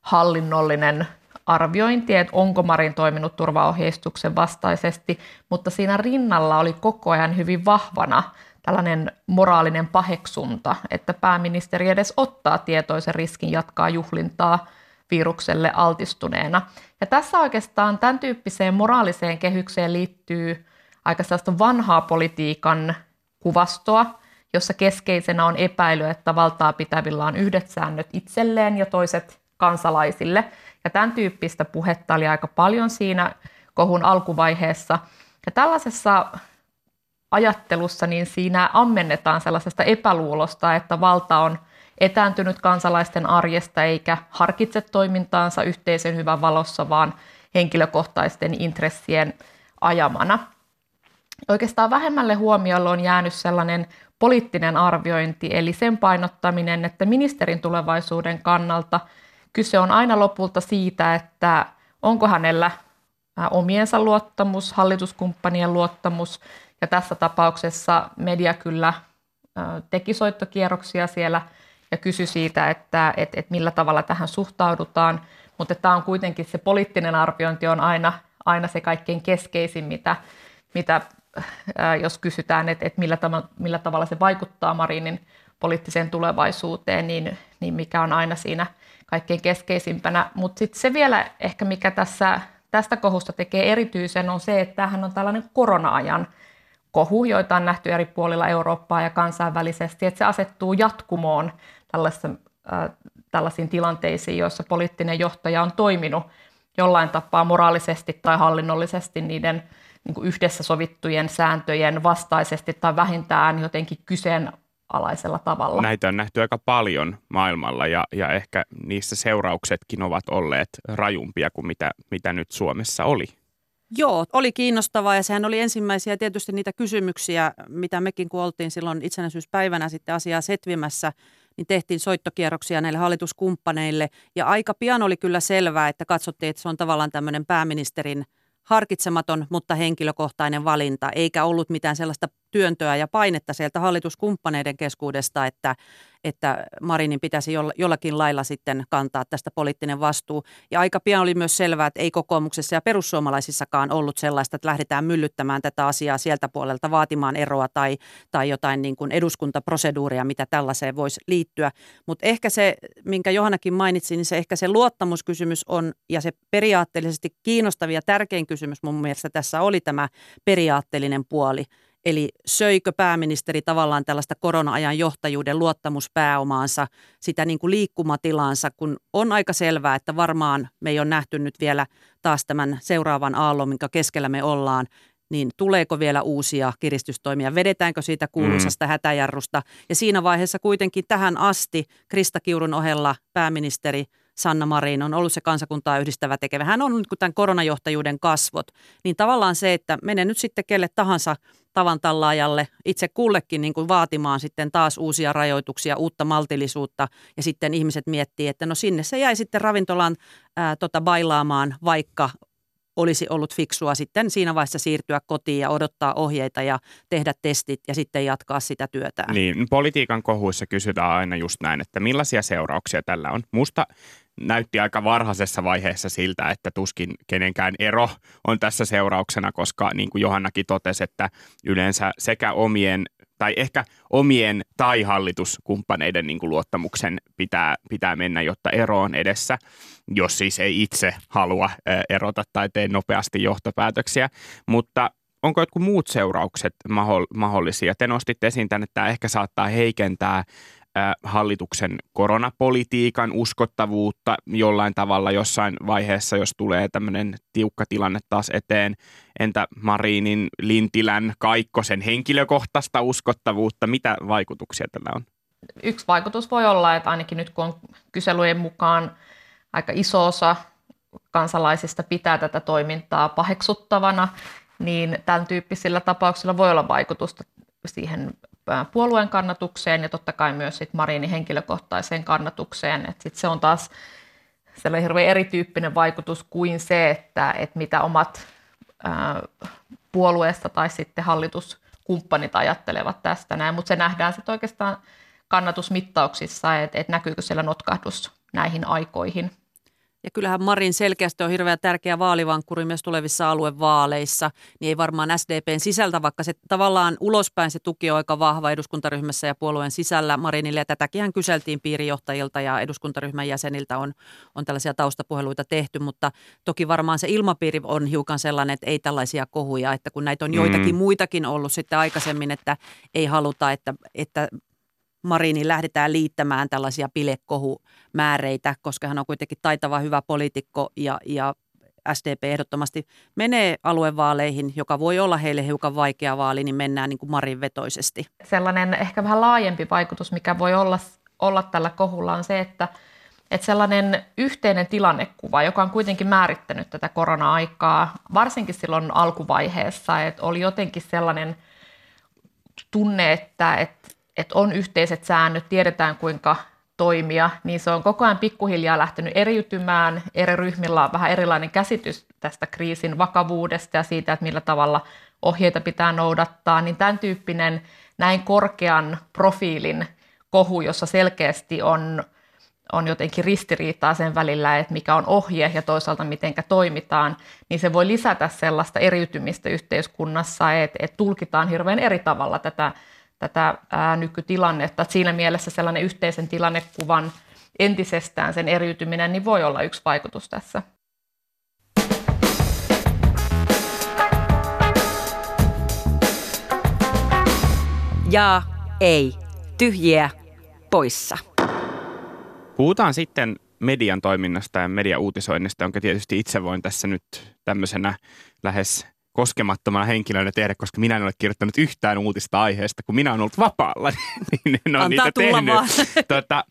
hallinnollinen 0.00 1.06
arviointi, 1.46 2.16
että 2.16 2.36
onko 2.36 2.62
Marin 2.62 2.94
toiminut 2.94 3.36
turvaohjeistuksen 3.36 4.36
vastaisesti, 4.36 5.18
mutta 5.50 5.70
siinä 5.70 5.96
rinnalla 5.96 6.58
oli 6.58 6.72
koko 6.72 7.10
ajan 7.10 7.36
hyvin 7.36 7.64
vahvana 7.64 8.22
tällainen 8.62 9.12
moraalinen 9.26 9.86
paheksunta, 9.86 10.76
että 10.90 11.14
pääministeri 11.14 11.88
edes 11.88 12.12
ottaa 12.16 12.58
tietoisen 12.58 13.14
riskin 13.14 13.50
jatkaa 13.50 13.88
juhlintaa 13.88 14.66
virukselle 15.12 15.72
altistuneena. 15.74 16.62
Ja 17.00 17.06
tässä 17.06 17.40
oikeastaan 17.40 17.98
tämän 17.98 18.18
tyyppiseen 18.18 18.74
moraaliseen 18.74 19.38
kehykseen 19.38 19.92
liittyy 19.92 20.66
aika 21.04 21.22
sellaista 21.22 21.58
vanhaa 21.58 22.00
politiikan 22.00 22.94
kuvastoa, 23.40 24.18
jossa 24.54 24.74
keskeisenä 24.74 25.46
on 25.46 25.56
epäily, 25.56 26.04
että 26.04 26.34
valtaa 26.34 26.72
pitävillä 26.72 27.24
on 27.24 27.36
yhdet 27.36 27.68
säännöt 27.68 28.08
itselleen 28.12 28.76
ja 28.76 28.86
toiset 28.86 29.40
kansalaisille. 29.56 30.44
Ja 30.84 30.90
tämän 30.90 31.12
tyyppistä 31.12 31.64
puhetta 31.64 32.14
oli 32.14 32.28
aika 32.28 32.46
paljon 32.46 32.90
siinä 32.90 33.32
kohun 33.74 34.04
alkuvaiheessa. 34.04 34.98
Ja 35.46 35.52
tällaisessa 35.52 36.26
ajattelussa, 37.30 38.06
niin 38.06 38.26
siinä 38.26 38.70
ammennetaan 38.72 39.40
sellaisesta 39.40 39.84
epäluulosta, 39.84 40.74
että 40.74 41.00
valta 41.00 41.38
on 41.38 41.58
etääntynyt 41.98 42.60
kansalaisten 42.60 43.26
arjesta 43.26 43.84
eikä 43.84 44.18
harkitse 44.30 44.80
toimintaansa 44.80 45.62
yhteisen 45.62 46.16
hyvän 46.16 46.40
valossa, 46.40 46.88
vaan 46.88 47.14
henkilökohtaisten 47.54 48.62
intressien 48.62 49.34
ajamana. 49.80 50.38
Oikeastaan 51.48 51.90
vähemmälle 51.90 52.34
huomiolle 52.34 52.90
on 52.90 53.00
jäänyt 53.00 53.32
sellainen 53.32 53.86
poliittinen 54.18 54.76
arviointi, 54.76 55.48
eli 55.52 55.72
sen 55.72 55.98
painottaminen, 55.98 56.84
että 56.84 57.06
ministerin 57.06 57.60
tulevaisuuden 57.60 58.42
kannalta 58.42 59.00
kyse 59.52 59.78
on 59.78 59.90
aina 59.90 60.18
lopulta 60.18 60.60
siitä, 60.60 61.14
että 61.14 61.66
onko 62.02 62.28
hänellä 62.28 62.70
omiensa 63.50 64.00
luottamus, 64.00 64.72
hallituskumppanien 64.72 65.72
luottamus 65.72 66.40
ja 66.80 66.86
tässä 66.86 67.14
tapauksessa 67.14 68.08
media 68.16 68.54
kyllä 68.54 68.92
teki 69.90 70.14
soittokierroksia 70.14 71.06
siellä 71.06 71.42
ja 71.92 71.98
kysyi 71.98 72.26
siitä, 72.26 72.70
että, 72.70 73.14
että, 73.16 73.40
että 73.40 73.50
millä 73.50 73.70
tavalla 73.70 74.02
tähän 74.02 74.28
suhtaudutaan. 74.28 75.20
Mutta 75.58 75.74
tämä 75.74 75.96
on 75.96 76.02
kuitenkin 76.02 76.44
se 76.44 76.58
poliittinen 76.58 77.14
arviointi 77.14 77.66
on 77.66 77.80
aina, 77.80 78.12
aina 78.44 78.68
se 78.68 78.80
kaikkein 78.80 79.22
keskeisin, 79.22 79.84
mitä, 79.84 80.16
mitä 80.74 81.00
jos 82.02 82.18
kysytään, 82.18 82.68
että, 82.68 82.86
että 82.86 83.00
millä, 83.00 83.16
tavalla, 83.16 83.48
millä 83.58 83.78
tavalla 83.78 84.06
se 84.06 84.20
vaikuttaa 84.20 84.74
Marinin 84.74 85.20
poliittiseen 85.60 86.10
tulevaisuuteen, 86.10 87.06
niin, 87.06 87.38
niin 87.60 87.74
mikä 87.74 88.02
on 88.02 88.12
aina 88.12 88.36
siinä 88.36 88.66
kaikkein 89.06 89.42
keskeisimpänä. 89.42 90.30
Mutta 90.34 90.58
sitten 90.58 90.80
se 90.80 90.92
vielä 90.92 91.26
ehkä, 91.40 91.64
mikä 91.64 91.90
tässä, 91.90 92.40
tästä 92.70 92.96
kohusta 92.96 93.32
tekee 93.32 93.72
erityisen, 93.72 94.30
on 94.30 94.40
se, 94.40 94.60
että 94.60 94.74
tämähän 94.74 95.04
on 95.04 95.14
tällainen 95.14 95.44
korona-ajan– 95.52 96.28
kohu, 96.92 97.24
joita 97.24 97.56
on 97.56 97.64
nähty 97.64 97.92
eri 97.92 98.06
puolilla 98.06 98.48
Eurooppaa 98.48 99.02
ja 99.02 99.10
kansainvälisesti, 99.10 100.06
että 100.06 100.18
se 100.18 100.24
asettuu 100.24 100.72
jatkumoon 100.72 101.52
tällaisiin, 101.92 102.38
äh, 102.72 102.90
tällaisiin 103.30 103.68
tilanteisiin, 103.68 104.38
joissa 104.38 104.64
poliittinen 104.68 105.18
johtaja 105.18 105.62
on 105.62 105.72
toiminut 105.72 106.22
jollain 106.78 107.08
tapaa 107.08 107.44
moraalisesti 107.44 108.18
tai 108.22 108.38
hallinnollisesti 108.38 109.20
niiden 109.20 109.62
niin 110.04 110.14
kuin 110.14 110.28
yhdessä 110.28 110.62
sovittujen 110.62 111.28
sääntöjen 111.28 112.02
vastaisesti 112.02 112.72
tai 112.72 112.96
vähintään 112.96 113.58
jotenkin 113.58 113.98
kyseenalaisella 114.06 115.38
tavalla. 115.38 115.82
Näitä 115.82 116.08
on 116.08 116.16
nähty 116.16 116.40
aika 116.40 116.58
paljon 116.58 117.18
maailmalla 117.28 117.86
ja, 117.86 118.04
ja 118.12 118.28
ehkä 118.28 118.64
niissä 118.84 119.16
seurauksetkin 119.16 120.02
ovat 120.02 120.28
olleet 120.30 120.68
rajumpia 120.88 121.50
kuin 121.50 121.66
mitä, 121.66 121.90
mitä 122.10 122.32
nyt 122.32 122.50
Suomessa 122.50 123.04
oli. 123.04 123.24
Joo, 123.96 124.24
oli 124.32 124.52
kiinnostavaa 124.52 125.16
ja 125.16 125.22
sehän 125.22 125.44
oli 125.44 125.60
ensimmäisiä 125.60 126.16
tietysti 126.16 126.52
niitä 126.52 126.72
kysymyksiä, 126.72 127.52
mitä 127.68 128.00
mekin 128.00 128.28
kun 128.28 128.40
oltiin 128.40 128.70
silloin 128.70 129.02
itsenäisyyspäivänä 129.02 129.88
sitten 129.88 130.14
asiaa 130.14 130.40
setvimässä, 130.40 131.12
niin 131.56 131.66
tehtiin 131.66 132.00
soittokierroksia 132.00 132.80
näille 132.80 132.98
hallituskumppaneille. 132.98 134.08
Ja 134.36 134.46
aika 134.46 134.74
pian 134.74 135.02
oli 135.02 135.16
kyllä 135.16 135.40
selvää, 135.40 135.88
että 135.88 136.04
katsottiin, 136.04 136.50
että 136.50 136.62
se 136.62 136.68
on 136.68 136.76
tavallaan 136.76 137.10
tämmöinen 137.10 137.46
pääministerin 137.46 138.24
harkitsematon, 138.62 139.46
mutta 139.50 139.74
henkilökohtainen 139.74 140.64
valinta, 140.64 141.10
eikä 141.14 141.44
ollut 141.44 141.70
mitään 141.70 141.96
sellaista 141.96 142.28
työntöä 142.50 142.96
ja 142.96 143.08
painetta 143.08 143.52
sieltä 143.52 143.80
hallituskumppaneiden 143.80 144.76
keskuudesta, 144.76 145.46
että, 145.46 145.74
että 146.24 146.66
Marinin 146.80 147.20
pitäisi 147.20 147.52
jollakin 147.78 148.18
lailla 148.18 148.44
sitten 148.44 148.84
kantaa 148.90 149.24
tästä 149.24 149.50
poliittinen 149.54 150.00
vastuu. 150.00 150.42
Ja 150.70 150.80
aika 150.80 151.00
pian 151.00 151.22
oli 151.22 151.34
myös 151.34 151.56
selvää, 151.56 151.86
että 151.86 152.00
ei 152.00 152.10
kokoomuksessa 152.10 152.74
ja 152.74 152.80
perussuomalaisissakaan 152.80 153.92
ollut 153.92 154.18
sellaista, 154.18 154.56
että 154.56 154.68
lähdetään 154.68 155.04
myllyttämään 155.04 155.62
tätä 155.62 155.86
asiaa 155.86 156.18
sieltä 156.18 156.48
puolelta 156.48 156.90
vaatimaan 156.90 157.36
eroa 157.36 157.68
tai, 157.68 157.96
tai 158.30 158.48
jotain 158.48 158.82
niin 158.82 158.96
kuin 158.96 159.12
eduskuntaproseduuria, 159.12 160.24
mitä 160.24 160.46
tällaiseen 160.50 160.96
voisi 160.96 161.20
liittyä. 161.28 161.70
Mutta 162.06 162.26
ehkä 162.26 162.50
se, 162.50 162.74
minkä 163.04 163.30
Johannakin 163.30 163.74
mainitsi, 163.74 164.16
niin 164.16 164.24
se 164.24 164.36
ehkä 164.36 164.56
se 164.56 164.68
luottamuskysymys 164.68 165.64
on 165.68 165.92
ja 166.08 166.20
se 166.20 166.30
periaatteellisesti 166.50 167.36
kiinnostava 167.42 167.92
ja 167.92 168.02
tärkein 168.02 168.46
kysymys 168.46 168.82
mun 168.82 168.94
mielestä 168.94 169.30
tässä 169.30 169.62
oli 169.62 169.80
tämä 169.80 170.08
periaatteellinen 170.44 171.24
puoli– 171.24 171.64
Eli 172.04 172.28
söikö 172.46 172.92
pääministeri 172.96 173.62
tavallaan 173.62 174.04
tällaista 174.04 174.34
korona-ajan 174.34 174.98
johtajuuden 174.98 175.58
luottamuspääomaansa, 175.58 176.86
sitä 177.20 177.44
niin 177.44 177.58
kuin 177.58 177.70
liikkumatilaansa, 177.70 178.70
kun 178.76 178.96
on 179.12 179.32
aika 179.32 179.52
selvää, 179.52 179.94
että 179.94 180.16
varmaan 180.16 180.68
me 180.80 180.90
ei 180.90 180.98
ole 180.98 181.08
nähty 181.08 181.38
nyt 181.38 181.54
vielä 181.60 181.86
taas 182.22 182.46
tämän 182.46 182.78
seuraavan 182.80 183.34
aallon, 183.34 183.68
minkä 183.68 183.88
keskellä 183.88 184.28
me 184.28 184.42
ollaan, 184.42 184.86
niin 185.30 185.50
tuleeko 185.56 185.98
vielä 185.98 186.22
uusia 186.22 186.72
kiristystoimia, 186.80 187.54
vedetäänkö 187.54 188.02
siitä 188.02 188.28
kuuluisasta 188.32 188.86
mm. 188.86 188.88
hätäjarrusta. 188.88 189.62
Ja 189.88 189.94
siinä 189.94 190.22
vaiheessa 190.22 190.58
kuitenkin 190.58 191.04
tähän 191.08 191.38
asti 191.38 191.84
Krista 192.08 192.40
Kiurun 192.40 192.74
ohella 192.74 193.14
pääministeri– 193.32 194.04
Sanna 194.36 194.66
Marin 194.66 195.02
on 195.02 195.14
ollut 195.14 195.32
se 195.32 195.40
kansakuntaa 195.40 195.98
yhdistävä 195.98 196.38
tekevä. 196.38 196.64
Hän 196.64 196.82
on 196.82 196.96
nyt 196.96 197.06
tämän 197.18 197.34
koronajohtajuuden 197.34 198.20
kasvot. 198.20 198.66
Niin 199.04 199.16
tavallaan 199.16 199.54
se, 199.54 199.74
että 199.74 199.98
menee 200.02 200.24
nyt 200.24 200.38
sitten 200.38 200.64
kelle 200.66 200.88
tahansa 200.94 201.36
tavan 201.72 202.00
tallaajalle 202.00 202.68
itse 202.84 203.08
kullekin 203.08 203.60
niin 203.60 203.74
kuin 203.74 203.88
vaatimaan 203.88 204.40
sitten 204.40 204.72
taas 204.72 204.98
uusia 204.98 205.32
rajoituksia, 205.32 205.96
uutta 205.96 206.24
maltillisuutta 206.24 207.08
ja 207.36 207.42
sitten 207.42 207.74
ihmiset 207.74 208.06
miettii, 208.06 208.48
että 208.48 208.66
no 208.66 208.74
sinne 208.74 209.02
se 209.02 209.18
jäi 209.18 209.36
sitten 209.36 209.60
ravintolaan 209.60 210.16
ää, 210.56 210.76
tota 210.76 211.00
bailaamaan, 211.00 211.74
vaikka 211.84 212.30
olisi 212.96 213.26
ollut 213.30 213.54
fiksua 213.54 213.94
sitten 213.94 214.30
siinä 214.30 214.54
vaiheessa 214.54 214.78
siirtyä 214.78 215.20
kotiin 215.26 215.60
ja 215.60 215.70
odottaa 215.70 216.14
ohjeita 216.14 216.62
ja 216.62 216.78
tehdä 217.08 217.32
testit 217.42 217.80
ja 217.88 217.94
sitten 217.94 218.24
jatkaa 218.24 218.60
sitä 218.60 218.88
työtä. 218.88 219.24
Niin, 219.32 219.66
politiikan 219.70 220.22
kohuissa 220.22 220.66
kysytään 220.66 221.10
aina 221.10 221.36
just 221.36 221.56
näin, 221.62 221.80
että 221.80 222.00
millaisia 222.00 222.42
seurauksia 222.42 223.02
tällä 223.02 223.30
on. 223.30 223.42
Musta 223.52 223.86
näytti 224.40 224.80
aika 224.80 225.04
varhaisessa 225.04 225.64
vaiheessa 225.64 226.08
siltä, 226.08 226.50
että 226.50 226.70
tuskin 226.74 227.10
kenenkään 227.26 227.74
ero 227.78 228.08
on 228.48 228.58
tässä 228.58 228.84
seurauksena, 228.84 229.52
koska 229.52 229.90
niin 229.94 230.10
kuin 230.10 230.22
Johannakin 230.22 230.64
totesi, 230.66 231.04
että 231.04 231.30
yleensä 231.66 232.12
sekä 232.18 232.52
omien 232.52 233.04
tai 233.42 233.54
ehkä 233.56 233.84
omien 234.10 234.62
tai 234.76 235.02
hallituskumppaneiden 235.02 236.26
niin 236.26 236.38
kuin 236.38 236.50
luottamuksen 236.50 237.18
pitää, 237.36 237.74
pitää 237.90 238.16
mennä, 238.16 238.42
jotta 238.42 238.70
ero 238.70 239.00
on 239.00 239.14
edessä, 239.14 239.58
jos 240.08 240.38
siis 240.38 240.58
ei 240.58 240.82
itse 240.82 241.14
halua 241.28 241.70
erota 242.08 242.42
tai 242.52 242.68
tee 242.72 242.88
nopeasti 242.88 243.42
johtopäätöksiä. 243.42 244.28
Mutta 244.68 245.10
onko 245.42 245.60
jotkut 245.60 245.82
muut 245.82 246.06
seuraukset 246.06 246.74
mahdollisia? 247.34 247.94
Te 247.98 248.06
nostitte 248.06 248.46
esiin 248.46 248.68
tänne, 248.68 248.84
että 248.84 248.94
tämä 248.94 249.08
ehkä 249.08 249.28
saattaa 249.28 249.66
heikentää 249.68 250.44
hallituksen 251.22 251.98
koronapolitiikan 252.12 253.32
uskottavuutta 253.32 254.36
jollain 254.46 254.94
tavalla 254.94 255.30
jossain 255.30 255.76
vaiheessa, 255.86 256.36
jos 256.36 256.52
tulee 256.56 256.88
tämmöinen 256.88 257.34
tiukka 257.52 257.84
tilanne 257.88 258.18
taas 258.28 258.50
eteen. 258.52 258.94
Entä 259.38 259.66
Marinin, 259.76 260.48
Lintilän, 260.62 261.32
Kaikkosen 261.38 262.00
henkilökohtaista 262.00 263.02
uskottavuutta? 263.02 263.86
Mitä 263.86 264.16
vaikutuksia 264.28 264.86
tällä 264.92 265.10
on? 265.16 265.24
Yksi 265.82 266.06
vaikutus 266.08 266.50
voi 266.50 266.66
olla, 266.66 266.96
että 266.96 267.10
ainakin 267.10 267.38
nyt 267.38 267.50
kun 267.50 267.64
on 267.64 267.74
kyselyjen 268.12 268.58
mukaan 268.58 269.16
aika 269.72 269.92
iso 269.96 270.26
osa 270.26 270.56
kansalaisista 271.30 272.02
pitää 272.02 272.38
tätä 272.38 272.60
toimintaa 272.60 273.28
paheksuttavana, 273.28 274.28
niin 274.78 275.18
tämän 275.26 275.46
tyyppisillä 275.46 276.00
tapauksilla 276.00 276.56
voi 276.56 276.70
olla 276.70 276.88
vaikutusta 276.88 277.44
siihen 277.86 278.30
puolueen 278.92 279.28
kannatukseen 279.28 280.02
ja 280.02 280.08
totta 280.08 280.32
kai 280.32 280.52
myös 280.52 280.78
sit 280.78 280.94
Marinin 280.94 281.30
henkilökohtaiseen 281.30 282.24
kannatukseen. 282.24 283.10
Et 283.10 283.20
sit 283.20 283.34
se 283.34 283.48
on 283.48 283.60
taas 283.60 283.90
sellainen 284.74 285.02
hirveän 285.02 285.28
erityyppinen 285.28 285.94
vaikutus 285.94 286.44
kuin 286.50 286.80
se, 286.80 287.10
että, 287.10 287.54
että 287.58 287.78
mitä 287.78 288.02
omat 288.02 288.46
ää, 289.04 289.42
puolueesta 290.12 290.68
tai 290.68 290.90
sitten 290.90 291.24
hallituskumppanit 291.24 292.56
ajattelevat 292.56 293.22
tästä 293.22 293.56
näin, 293.56 293.74
mutta 293.74 293.88
se 293.88 293.96
nähdään 293.96 294.32
sitten 294.32 294.52
oikeastaan 294.52 294.96
kannatusmittauksissa, 295.48 296.76
että, 296.76 296.98
että 296.98 297.12
näkyykö 297.12 297.42
siellä 297.42 297.62
notkahdus 297.62 298.32
näihin 298.52 298.86
aikoihin– 298.86 299.50
ja 300.24 300.30
kyllähän 300.30 300.64
Marin 300.64 300.94
selkeästi 300.94 301.44
on 301.44 301.50
hirveän 301.50 301.78
tärkeä 301.82 302.18
vaalivankkuri 302.18 302.84
myös 302.84 303.02
tulevissa 303.02 303.50
aluevaaleissa, 303.50 304.50
niin 304.80 304.88
ei 304.88 304.96
varmaan 304.96 305.38
SDPn 305.38 305.80
sisältä, 305.80 306.22
vaikka 306.22 306.42
se 306.42 306.52
tavallaan 306.68 307.16
ulospäin 307.20 307.70
se 307.70 307.78
tuki 307.78 308.10
on 308.10 308.16
aika 308.16 308.38
vahva 308.38 308.70
eduskuntaryhmässä 308.70 309.46
ja 309.46 309.54
puolueen 309.54 309.90
sisällä 309.90 310.36
Marinille. 310.36 310.80
Ja 310.80 310.84
tätäkin 310.84 311.32
kyseltiin 311.32 311.80
piirijohtajilta 311.80 312.60
ja 312.60 312.80
eduskuntaryhmän 312.80 313.48
jäseniltä 313.48 313.98
on, 313.98 314.12
on 314.54 314.64
tällaisia 314.64 314.94
taustapuheluita 314.94 315.64
tehty, 315.64 315.98
mutta 315.98 316.30
toki 316.64 316.88
varmaan 316.88 317.18
se 317.18 317.28
ilmapiiri 317.28 317.80
on 317.84 318.06
hiukan 318.06 318.38
sellainen, 318.38 318.74
että 318.74 318.86
ei 318.86 318.98
tällaisia 318.98 319.46
kohuja, 319.46 319.92
että 319.92 320.10
kun 320.10 320.24
näitä 320.24 320.44
on 320.44 320.54
joitakin 320.54 320.94
mm. 320.94 320.98
muitakin 320.98 321.46
ollut 321.46 321.72
sitten 321.72 321.98
aikaisemmin, 321.98 322.50
että 322.50 322.76
ei 323.14 323.26
haluta, 323.26 323.72
että, 323.72 323.94
että 324.14 324.48
Marinin 325.22 325.68
lähdetään 325.68 326.12
liittämään 326.12 326.68
tällaisia 326.68 327.08
pilekohumääreitä, 327.14 328.74
koska 328.82 329.08
hän 329.08 329.18
on 329.18 329.26
kuitenkin 329.26 329.58
taitava 329.62 329.98
hyvä 329.98 330.22
poliitikko 330.22 330.90
ja, 330.96 331.18
ja 331.26 331.54
SDP 332.12 332.44
ehdottomasti 332.44 333.06
menee 333.34 333.76
aluevaaleihin, 333.82 334.72
joka 334.76 334.98
voi 334.98 335.18
olla 335.18 335.36
heille 335.36 335.66
hiukan 335.66 335.94
vaikea 335.94 336.36
vaali, 336.36 336.64
niin 336.64 336.74
mennään 336.74 337.08
niin 337.08 337.18
kuin 337.18 337.30
Marin 337.30 337.60
vetoisesti. 337.60 338.26
Sellainen 338.44 338.94
ehkä 338.94 339.24
vähän 339.24 339.40
laajempi 339.40 339.86
vaikutus, 339.90 340.32
mikä 340.32 340.58
voi 340.58 340.74
olla, 340.74 340.98
olla 341.38 341.62
tällä 341.62 341.90
kohulla 341.90 342.34
on 342.34 342.44
se, 342.44 342.60
että, 342.60 342.88
että 343.50 343.64
sellainen 343.64 344.24
yhteinen 344.38 344.86
tilannekuva, 344.86 345.62
joka 345.62 345.82
on 345.82 345.90
kuitenkin 345.90 346.26
määrittänyt 346.26 346.90
tätä 346.90 347.08
korona-aikaa, 347.08 348.14
varsinkin 348.34 348.74
silloin 348.74 349.16
alkuvaiheessa, 349.16 350.22
että 350.22 350.42
oli 350.42 350.60
jotenkin 350.60 351.02
sellainen 351.02 351.56
tunne, 352.90 353.32
että, 353.32 353.74
että 353.76 354.08
että 354.36 354.58
on 354.58 354.72
yhteiset 354.72 355.24
säännöt, 355.24 355.68
tiedetään 355.68 356.16
kuinka 356.16 356.56
toimia, 356.96 357.50
niin 357.64 357.80
se 357.80 357.90
on 357.90 358.02
koko 358.02 358.24
ajan 358.24 358.38
pikkuhiljaa 358.38 358.98
lähtenyt 358.98 359.32
eriytymään. 359.36 360.22
Eri 360.34 360.56
ryhmillä 360.56 361.04
on 361.04 361.12
vähän 361.12 361.30
erilainen 361.30 361.70
käsitys 361.70 362.26
tästä 362.40 362.66
kriisin 362.66 363.18
vakavuudesta 363.18 363.96
ja 363.96 364.02
siitä, 364.02 364.32
että 364.32 364.44
millä 364.44 364.60
tavalla 364.60 365.00
ohjeita 365.42 365.80
pitää 365.80 366.12
noudattaa, 366.12 366.80
niin 366.82 366.96
tämän 366.96 367.18
tyyppinen 367.18 367.82
näin 368.18 368.42
korkean 368.42 369.18
profiilin 369.32 370.06
kohu, 370.50 370.80
jossa 370.80 371.06
selkeästi 371.06 371.82
on, 371.82 372.24
on 372.92 373.08
jotenkin 373.08 373.44
ristiriitaa 373.44 374.14
sen 374.14 374.34
välillä, 374.34 374.78
että 374.78 374.92
mikä 374.92 375.14
on 375.14 375.26
ohje 375.26 375.70
ja 375.74 375.82
toisaalta 375.82 376.24
miten 376.24 376.54
toimitaan, 376.68 377.36
niin 377.68 377.80
se 377.80 377.92
voi 377.92 378.06
lisätä 378.06 378.48
sellaista 378.48 379.00
eriytymistä 379.00 379.68
yhteiskunnassa, 379.68 380.72
että, 380.72 380.98
että 381.00 381.16
tulkitaan 381.16 381.68
hirveän 381.68 381.98
eri 381.98 382.18
tavalla 382.18 382.58
tätä 382.58 382.92
tätä 383.42 383.74
ää, 383.90 384.16
nykytilannetta. 384.16 385.02
Että 385.02 385.12
siinä 385.12 385.32
mielessä 385.32 385.70
sellainen 385.70 386.02
yhteisen 386.02 386.48
tilannekuvan 386.48 387.32
entisestään 387.78 388.54
sen 388.54 388.68
eriytyminen 388.68 389.32
niin 389.32 389.44
voi 389.44 389.64
olla 389.64 389.82
yksi 389.82 390.02
vaikutus 390.04 390.48
tässä. 390.48 390.82
Ja 398.30 398.62
ei. 399.00 399.32
Tyhjiä 399.78 400.30
poissa. 400.90 401.38
Puhutaan 402.76 403.14
sitten 403.14 403.56
median 403.80 404.20
toiminnasta 404.20 404.78
ja 404.78 404.88
mediauutisoinnista, 404.88 405.84
jonka 405.84 406.00
tietysti 406.00 406.38
itse 406.38 406.62
voin 406.62 406.82
tässä 406.82 407.08
nyt 407.08 407.22
tämmöisenä 407.64 408.14
lähes 408.62 409.11
koskemattomana 409.32 410.04
henkilönä 410.04 410.50
tehdä, 410.54 410.74
koska 410.78 411.00
minä 411.00 411.16
en 411.16 411.22
ole 411.22 411.32
kirjoittanut 411.38 411.78
yhtään 411.78 412.18
uutista 412.18 412.62
aiheesta, 412.62 413.02
kun 413.06 413.14
minä 413.14 413.30
olen 413.30 413.40
ollut 413.40 413.58
vapaalla, 413.58 414.10
niin 414.50 414.80
en 414.86 414.96
ole 414.96 415.04
Antaa 415.04 415.08
niitä 415.08 415.30
tehnyt. 415.40 415.74
Tota, 416.28 416.64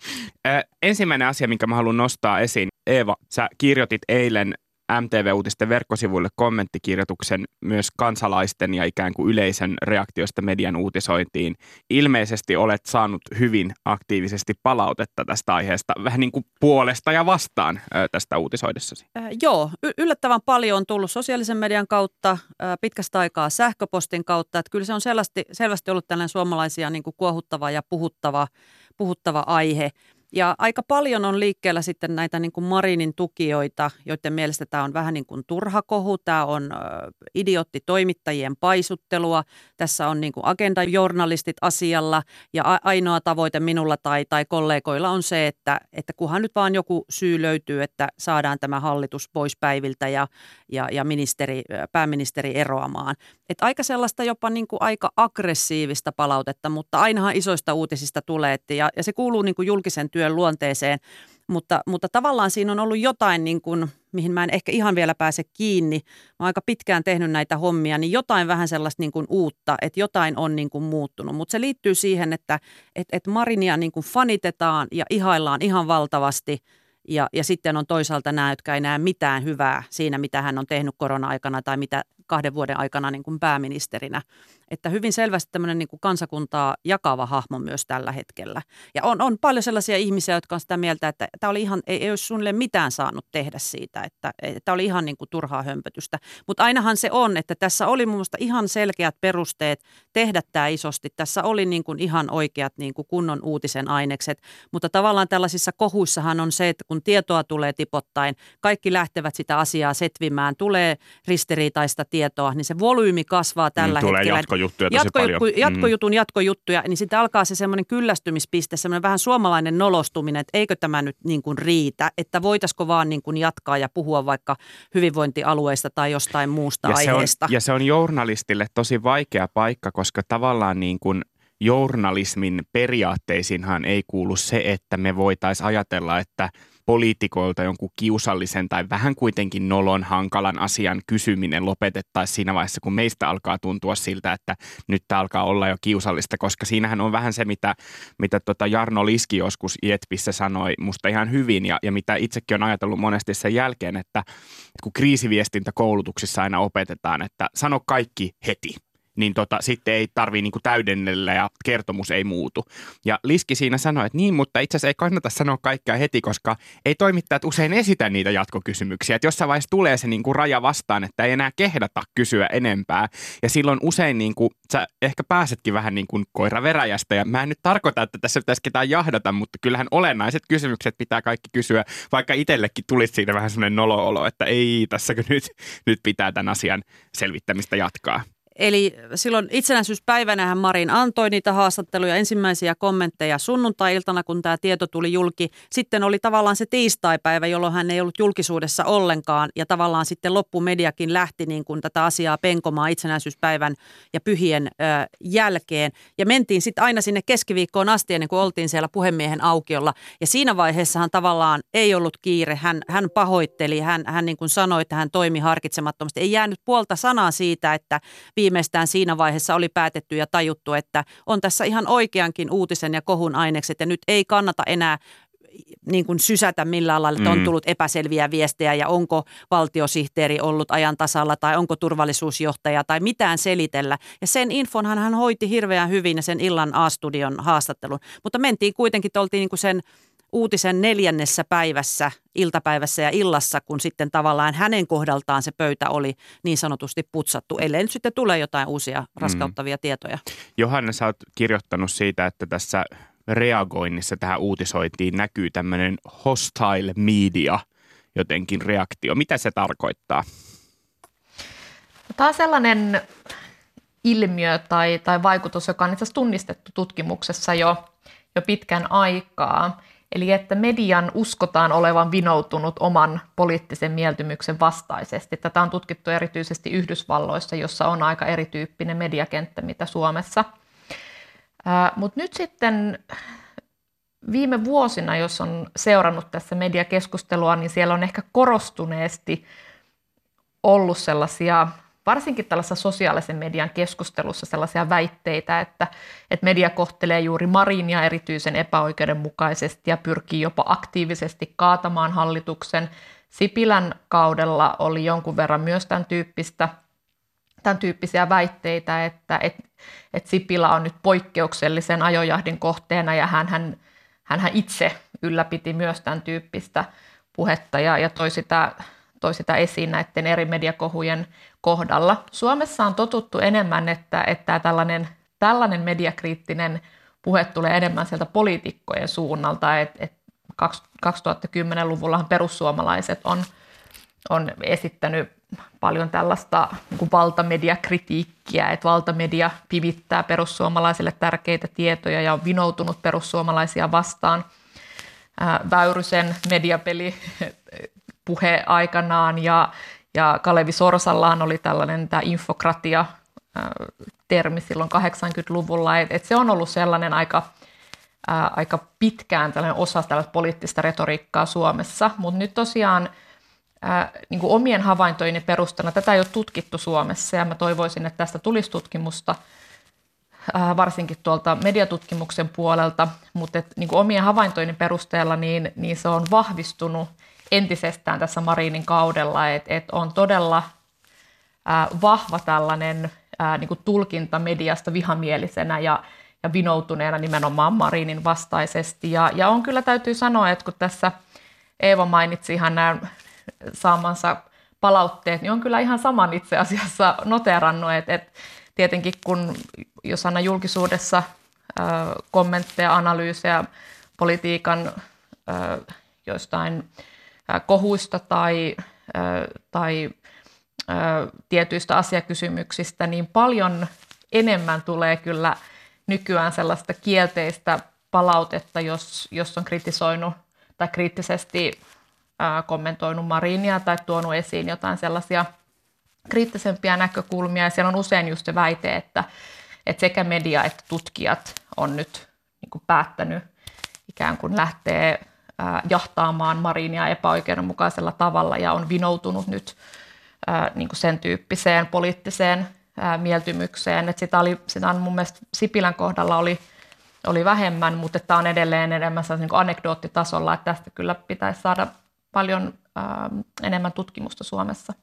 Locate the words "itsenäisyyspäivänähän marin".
189.52-190.90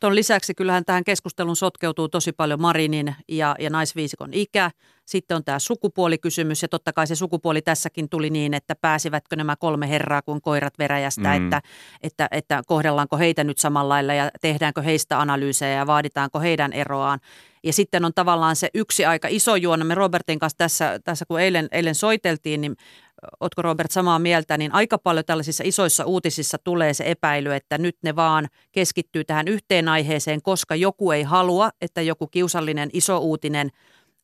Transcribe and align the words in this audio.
Tuon 0.00 0.14
lisäksi 0.14 0.54
kyllähän 0.54 0.84
tähän 0.84 1.04
keskusteluun 1.04 1.56
sotkeutuu 1.56 2.08
tosi 2.08 2.32
paljon 2.32 2.60
Marinin 2.60 3.14
ja, 3.28 3.56
ja 3.58 3.70
naisviisikon 3.70 4.34
ikä. 4.34 4.70
Sitten 5.06 5.36
on 5.36 5.44
tämä 5.44 5.58
sukupuolikysymys 5.58 6.62
ja 6.62 6.68
totta 6.68 6.92
kai 6.92 7.06
se 7.06 7.14
sukupuoli 7.14 7.62
tässäkin 7.62 8.08
tuli 8.08 8.30
niin, 8.30 8.54
että 8.54 8.74
pääsivätkö 8.74 9.36
nämä 9.36 9.56
kolme 9.56 9.88
herraa 9.88 10.22
kuin 10.22 10.42
koirat 10.42 10.78
veräjästä, 10.78 11.38
mm. 11.38 11.44
että, 11.44 11.62
että, 12.02 12.28
että 12.30 12.62
kohdellaanko 12.66 13.18
heitä 13.18 13.44
nyt 13.44 13.58
samalla 13.58 13.88
lailla 13.88 14.14
ja 14.14 14.30
tehdäänkö 14.40 14.82
heistä 14.82 15.20
analyysejä 15.20 15.76
ja 15.76 15.86
vaaditaanko 15.86 16.40
heidän 16.40 16.72
eroaan. 16.72 17.20
Ja 17.62 17.72
sitten 17.72 18.04
on 18.04 18.14
tavallaan 18.14 18.56
se 18.56 18.70
yksi 18.74 19.04
aika 19.04 19.28
iso 19.30 19.56
juona. 19.56 19.84
Me 19.84 19.94
Robertin 19.94 20.38
kanssa 20.38 20.58
tässä, 20.58 21.00
tässä 21.04 21.24
kun 21.28 21.40
eilen, 21.40 21.68
eilen 21.72 21.94
soiteltiin, 21.94 22.60
niin 22.60 22.76
Otko 23.40 23.62
Robert 23.62 23.90
samaa 23.90 24.18
mieltä, 24.18 24.58
niin 24.58 24.74
aika 24.74 24.98
paljon 24.98 25.24
tällaisissa 25.24 25.64
isoissa 25.66 26.04
uutisissa 26.04 26.58
tulee 26.64 26.94
se 26.94 27.04
epäily, 27.06 27.54
että 27.54 27.78
nyt 27.78 27.96
ne 28.02 28.16
vaan 28.16 28.48
keskittyy 28.72 29.24
tähän 29.24 29.48
yhteen 29.48 29.88
aiheeseen, 29.88 30.42
koska 30.42 30.74
joku 30.74 31.10
ei 31.10 31.22
halua, 31.22 31.70
että 31.80 32.02
joku 32.02 32.26
kiusallinen 32.26 32.90
iso 32.92 33.18
uutinen– 33.18 33.70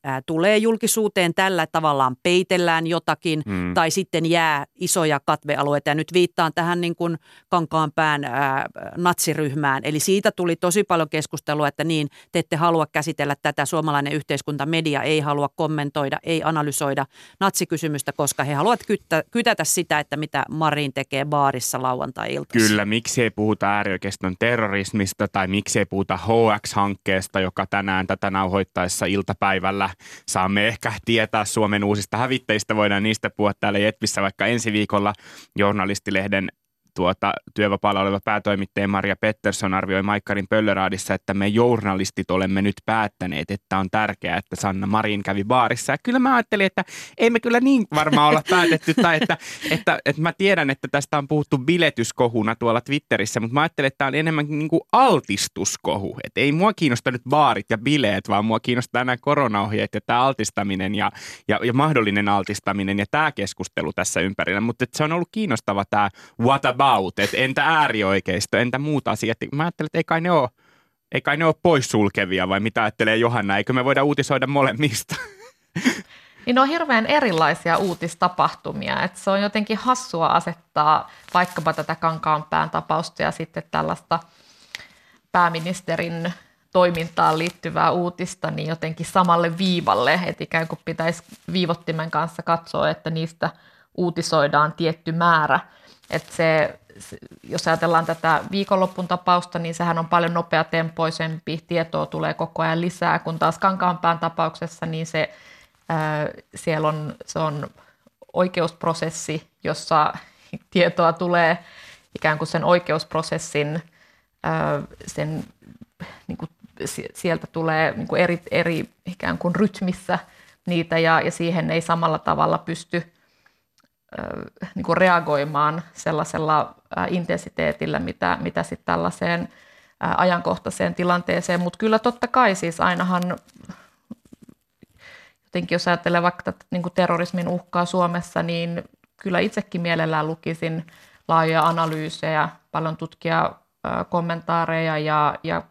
ää, 0.07 0.23
tulee 0.27 0.59
julkisuuteen 0.59 1.35
tällä 1.35 1.67
tavallaan 1.67 2.17
peitellään 2.23 2.87
jotakin 2.87 3.43
mm. 3.47 3.75
tai 3.75 3.91
sitten 3.91 4.27
jää 4.27 4.65
isoja 4.75 5.21
katvealueita. 5.25 5.91
Ja 5.91 5.95
nyt 5.95 6.13
viittaan 6.13 6.53
tähän 6.55 6.81
niin 6.81 6.97
kuin 6.97 7.19
Kankaanpään 7.49 8.25
ää, 8.25 8.67
natsiryhmään. 8.97 9.83
Eli 9.85 10.01
siitä 10.01 10.31
tuli 10.33 10.57
tosi 10.57 10.85
paljon 10.85 11.09
keskustelua, 11.09 11.69
että 11.69 11.85
niin, 11.85 12.09
te 12.33 12.39
ette 12.39 12.57
halua 12.57 12.87
käsitellä 12.93 13.37
tätä. 13.43 13.65
Suomalainen 13.65 14.13
yhteiskunta, 14.13 14.67
media 14.67 15.03
ei 15.03 15.21
halua 15.21 15.49
kommentoida, 15.57 16.19
ei 16.23 16.43
analysoida 16.45 17.07
natsikysymystä, 17.41 18.13
koska 18.13 18.45
he 18.45 18.55
haluavat 18.55 18.87
kyttä, 18.87 19.25
kytätä 19.31 19.65
sitä, 19.65 20.01
että 20.01 20.17
mitä 20.17 20.45
Marin 20.51 20.93
tekee 20.93 21.25
baarissa 21.25 21.83
lauantai-iltaisin. 21.83 22.69
Kyllä, 22.69 22.85
miksi 22.85 23.23
ei 23.23 23.31
puhuta 23.31 23.67
äärioikeiston 23.67 24.35
terrorismista 24.39 25.29
tai 25.29 25.47
miksi 25.47 25.79
ei 25.79 25.87
puhuta 25.87 26.17
HX-hankkeesta, 26.17 27.41
joka 27.41 27.67
tänään 27.67 28.07
tätä 28.07 28.31
nauhoittaessa 28.31 29.07
iltapäivällä 29.07 29.91
saamme 30.29 30.69
ehkä 30.69 30.93
tietää 31.05 31.45
Suomen 31.45 31.85
uusista 31.85 32.17
hävittäjistä. 32.17 32.77
Voidaan 32.77 33.03
niistä 33.03 33.31
puhua 33.31 33.53
täällä 33.55 33.79
Jetvissä 33.79 34.23
vaikka 34.23 34.47
ensi 34.47 34.73
viikolla 34.73 35.13
journalistilehden 35.57 36.49
tuota, 36.97 37.33
työvapaalla 37.55 38.01
oleva 38.01 38.21
päätoimittaja 38.25 38.89
Maria 38.89 39.17
Pettersson 39.17 39.75
arvioi 39.75 40.03
Maikkarin 40.03 40.49
Pöllöraadissa, 40.49 41.15
että 41.15 41.35
me 41.35 41.49
journalistit 41.49 42.31
olemme 42.31 42.63
nyt 42.63 42.75
päättäneet, 42.87 43.51
että 43.51 43.79
on 43.79 43.91
tärkeää, 43.91 44.37
että 44.37 44.57
Sanna 44.57 44.87
Marin 44.87 45.23
kävi 45.23 45.45
baarissa. 45.45 45.93
Ja 45.93 45.97
kyllä 46.03 46.19
mä 46.19 46.35
ajattelin, 46.35 46.67
että 46.67 46.85
ei 47.19 47.31
me 47.31 47.41
kyllä 47.41 47.61
niin 47.61 47.87
varmaan 47.95 48.29
olla 48.29 48.43
päätetty, 48.51 48.95
tai 48.95 49.19
että, 49.21 49.39
että, 49.71 49.99
että 50.07 50.23
mä 50.23 50.33
tiedän, 50.33 50.71
että 50.71 50.89
tästä 50.93 51.19
on 51.19 51.29
puhuttu 51.29 51.59
biletyskohuna 51.59 52.55
tuolla 52.55 52.81
Twitterissä, 52.81 53.41
mutta 53.41 53.55
mä 53.55 53.61
ajattelin, 53.61 53.87
että 53.87 53.99
tämä 53.99 54.09
on 54.09 54.15
enemmän 54.15 54.47
niin 54.49 54.69
kuin 54.69 54.81
altistuskohu. 54.93 56.17
Että 56.25 56.41
ei 56.41 56.53
mua 56.53 56.73
kiinnosta 56.73 57.11
nyt 57.11 57.23
baarit 57.29 57.67
ja 57.71 57.79
bileet, 57.79 58.29
vaan 58.29 58.45
mua 58.45 58.61
kiinnostaa 58.61 59.05
nämä 59.05 59.17
koronaohjeet 59.21 59.95
ja 59.95 60.01
tämä 60.07 60.21
altistaminen 60.21 60.95
ja, 60.95 61.11
ja, 61.49 61.61
ja 61.65 61.73
mahdollinen 61.73 62.29
altistaminen 62.29 62.99
ja 62.99 63.07
tämä 63.11 63.33
keskustelu 63.33 63.93
tässä 63.93 64.21
ympärillä. 64.21 64.61
Mutta 64.61 64.85
se 64.93 65.05
on 65.05 65.13
ollut 65.13 65.29
kiinnostava 65.33 65.85
tämä 65.85 66.11
what 66.41 66.65
about 66.65 66.86
about, 66.87 67.19
että 67.19 67.37
entä 67.37 67.65
äärioikeisto, 67.65 68.57
entä 68.57 68.79
muut 68.79 69.09
asiat. 69.09 69.39
Mä 69.53 69.63
ajattelin, 69.63 69.87
että 69.87 69.99
ei 69.99 70.05
kai 70.05 70.21
ne 70.21 70.31
ole, 70.31 70.49
ei 71.13 71.21
kai 71.21 71.37
ne 71.37 71.45
ole 71.45 71.55
poissulkevia 71.63 72.49
vai 72.49 72.61
mitä 72.61 72.83
ajattelee 72.83 73.17
Johanna, 73.17 73.57
eikö 73.57 73.73
me 73.73 73.85
voida 73.85 74.05
uutisoida 74.05 74.47
molemmista? 74.47 75.15
Niin 76.47 76.59
on 76.59 76.69
hirveän 76.69 77.07
erilaisia 77.07 77.77
uutistapahtumia, 77.77 79.03
että 79.03 79.21
se 79.21 79.31
on 79.31 79.43
jotenkin 79.43 79.77
hassua 79.77 80.27
asettaa 80.27 81.11
vaikkapa 81.35 81.73
tätä 81.73 81.95
Kankaanpään 81.95 82.71
tapausta 82.71 83.23
ja 83.23 83.31
sitten 83.31 83.63
tällaista 83.71 84.21
pääministerin 85.33 86.33
toimintaan 86.73 87.39
liittyvää 87.39 87.91
uutista 87.91 88.51
niin 88.51 88.69
jotenkin 88.69 89.07
samalle 89.07 89.59
viivalle, 89.59 90.21
että 90.27 90.45
ikään 90.45 90.69
kuin 90.69 90.79
pitäisi 90.85 91.23
viivottimen 91.53 92.11
kanssa 92.11 92.43
katsoa, 92.43 92.91
että 92.91 93.11
niistä 93.11 93.51
uutisoidaan 93.97 94.73
tietty 94.73 95.13
määrä– 95.13 95.61
että 96.11 96.33
se, 96.33 96.79
jos 97.43 97.69
ajatellaan 97.69 98.07
tätä 98.07 98.41
viikonloppun 98.51 99.09
tapausta, 99.09 99.59
niin 99.59 99.75
sehän 99.75 99.99
on 99.99 100.09
paljon 100.09 100.35
nopeatempoisempi, 100.35 101.65
tietoa 101.67 102.07
tulee 102.07 102.35
koko 102.35 102.63
ajan 102.63 102.81
lisää, 102.81 103.19
kun 103.19 103.39
taas 103.39 103.59
Kankaanpään 103.59 104.19
tapauksessa, 104.19 104.87
niin 104.87 105.07
se, 105.07 105.35
ää, 105.89 106.29
siellä 106.55 106.89
on, 106.89 107.15
se 107.27 107.39
on 107.39 107.71
oikeusprosessi, 108.33 109.51
jossa 109.65 110.15
tietoa 110.71 111.13
tulee 111.13 111.59
ikään 112.15 112.39
kuin 112.39 112.49
sen 112.49 112.65
oikeusprosessin, 112.65 113.83
ää, 114.43 114.83
sen, 115.07 115.45
niin 116.27 116.39
kuin, 116.39 116.51
sieltä 117.15 117.47
tulee 117.47 117.95
niin 117.97 118.09
kuin 118.09 118.23
eri, 118.23 118.43
eri 118.51 118.89
ikään 119.07 119.39
kuin 119.39 119.55
rytmissä 119.55 120.19
niitä 120.67 120.99
ja, 120.99 121.21
ja 121.21 121.31
siihen 121.31 121.71
ei 121.71 121.81
samalla 121.81 122.19
tavalla 122.19 122.59
pysty 122.59 123.13
niin 124.77 124.85
kuin 124.85 124.97
reagoimaan 124.97 125.83
sellaisella 125.93 126.75
intensiteetillä, 127.09 127.99
mitä, 127.99 128.39
mitä 128.41 128.63
sitten 128.63 128.87
tällaiseen 128.87 129.49
ajankohtaiseen 130.01 130.95
tilanteeseen. 130.95 131.61
Mutta 131.61 131.79
kyllä 131.79 131.99
totta 131.99 132.29
kai 132.29 132.55
siis 132.55 132.81
ainahan, 132.81 133.23
jotenkin 135.45 135.75
jos 135.75 135.89
ajattelee 135.89 136.23
vaikka 136.23 136.53
niin 136.71 136.83
kuin 136.83 136.93
terrorismin 136.93 137.49
uhkaa 137.49 137.85
Suomessa, 137.85 138.43
niin 138.43 138.85
kyllä 139.17 139.39
itsekin 139.39 139.81
mielellään 139.81 140.27
lukisin 140.27 140.87
laajoja 141.29 141.63
analyysejä, 141.63 142.49
paljon 142.73 142.97
tutkia 142.97 143.53
kommentaareja 144.11 144.99
ja, 144.99 145.35
ja 145.43 145.63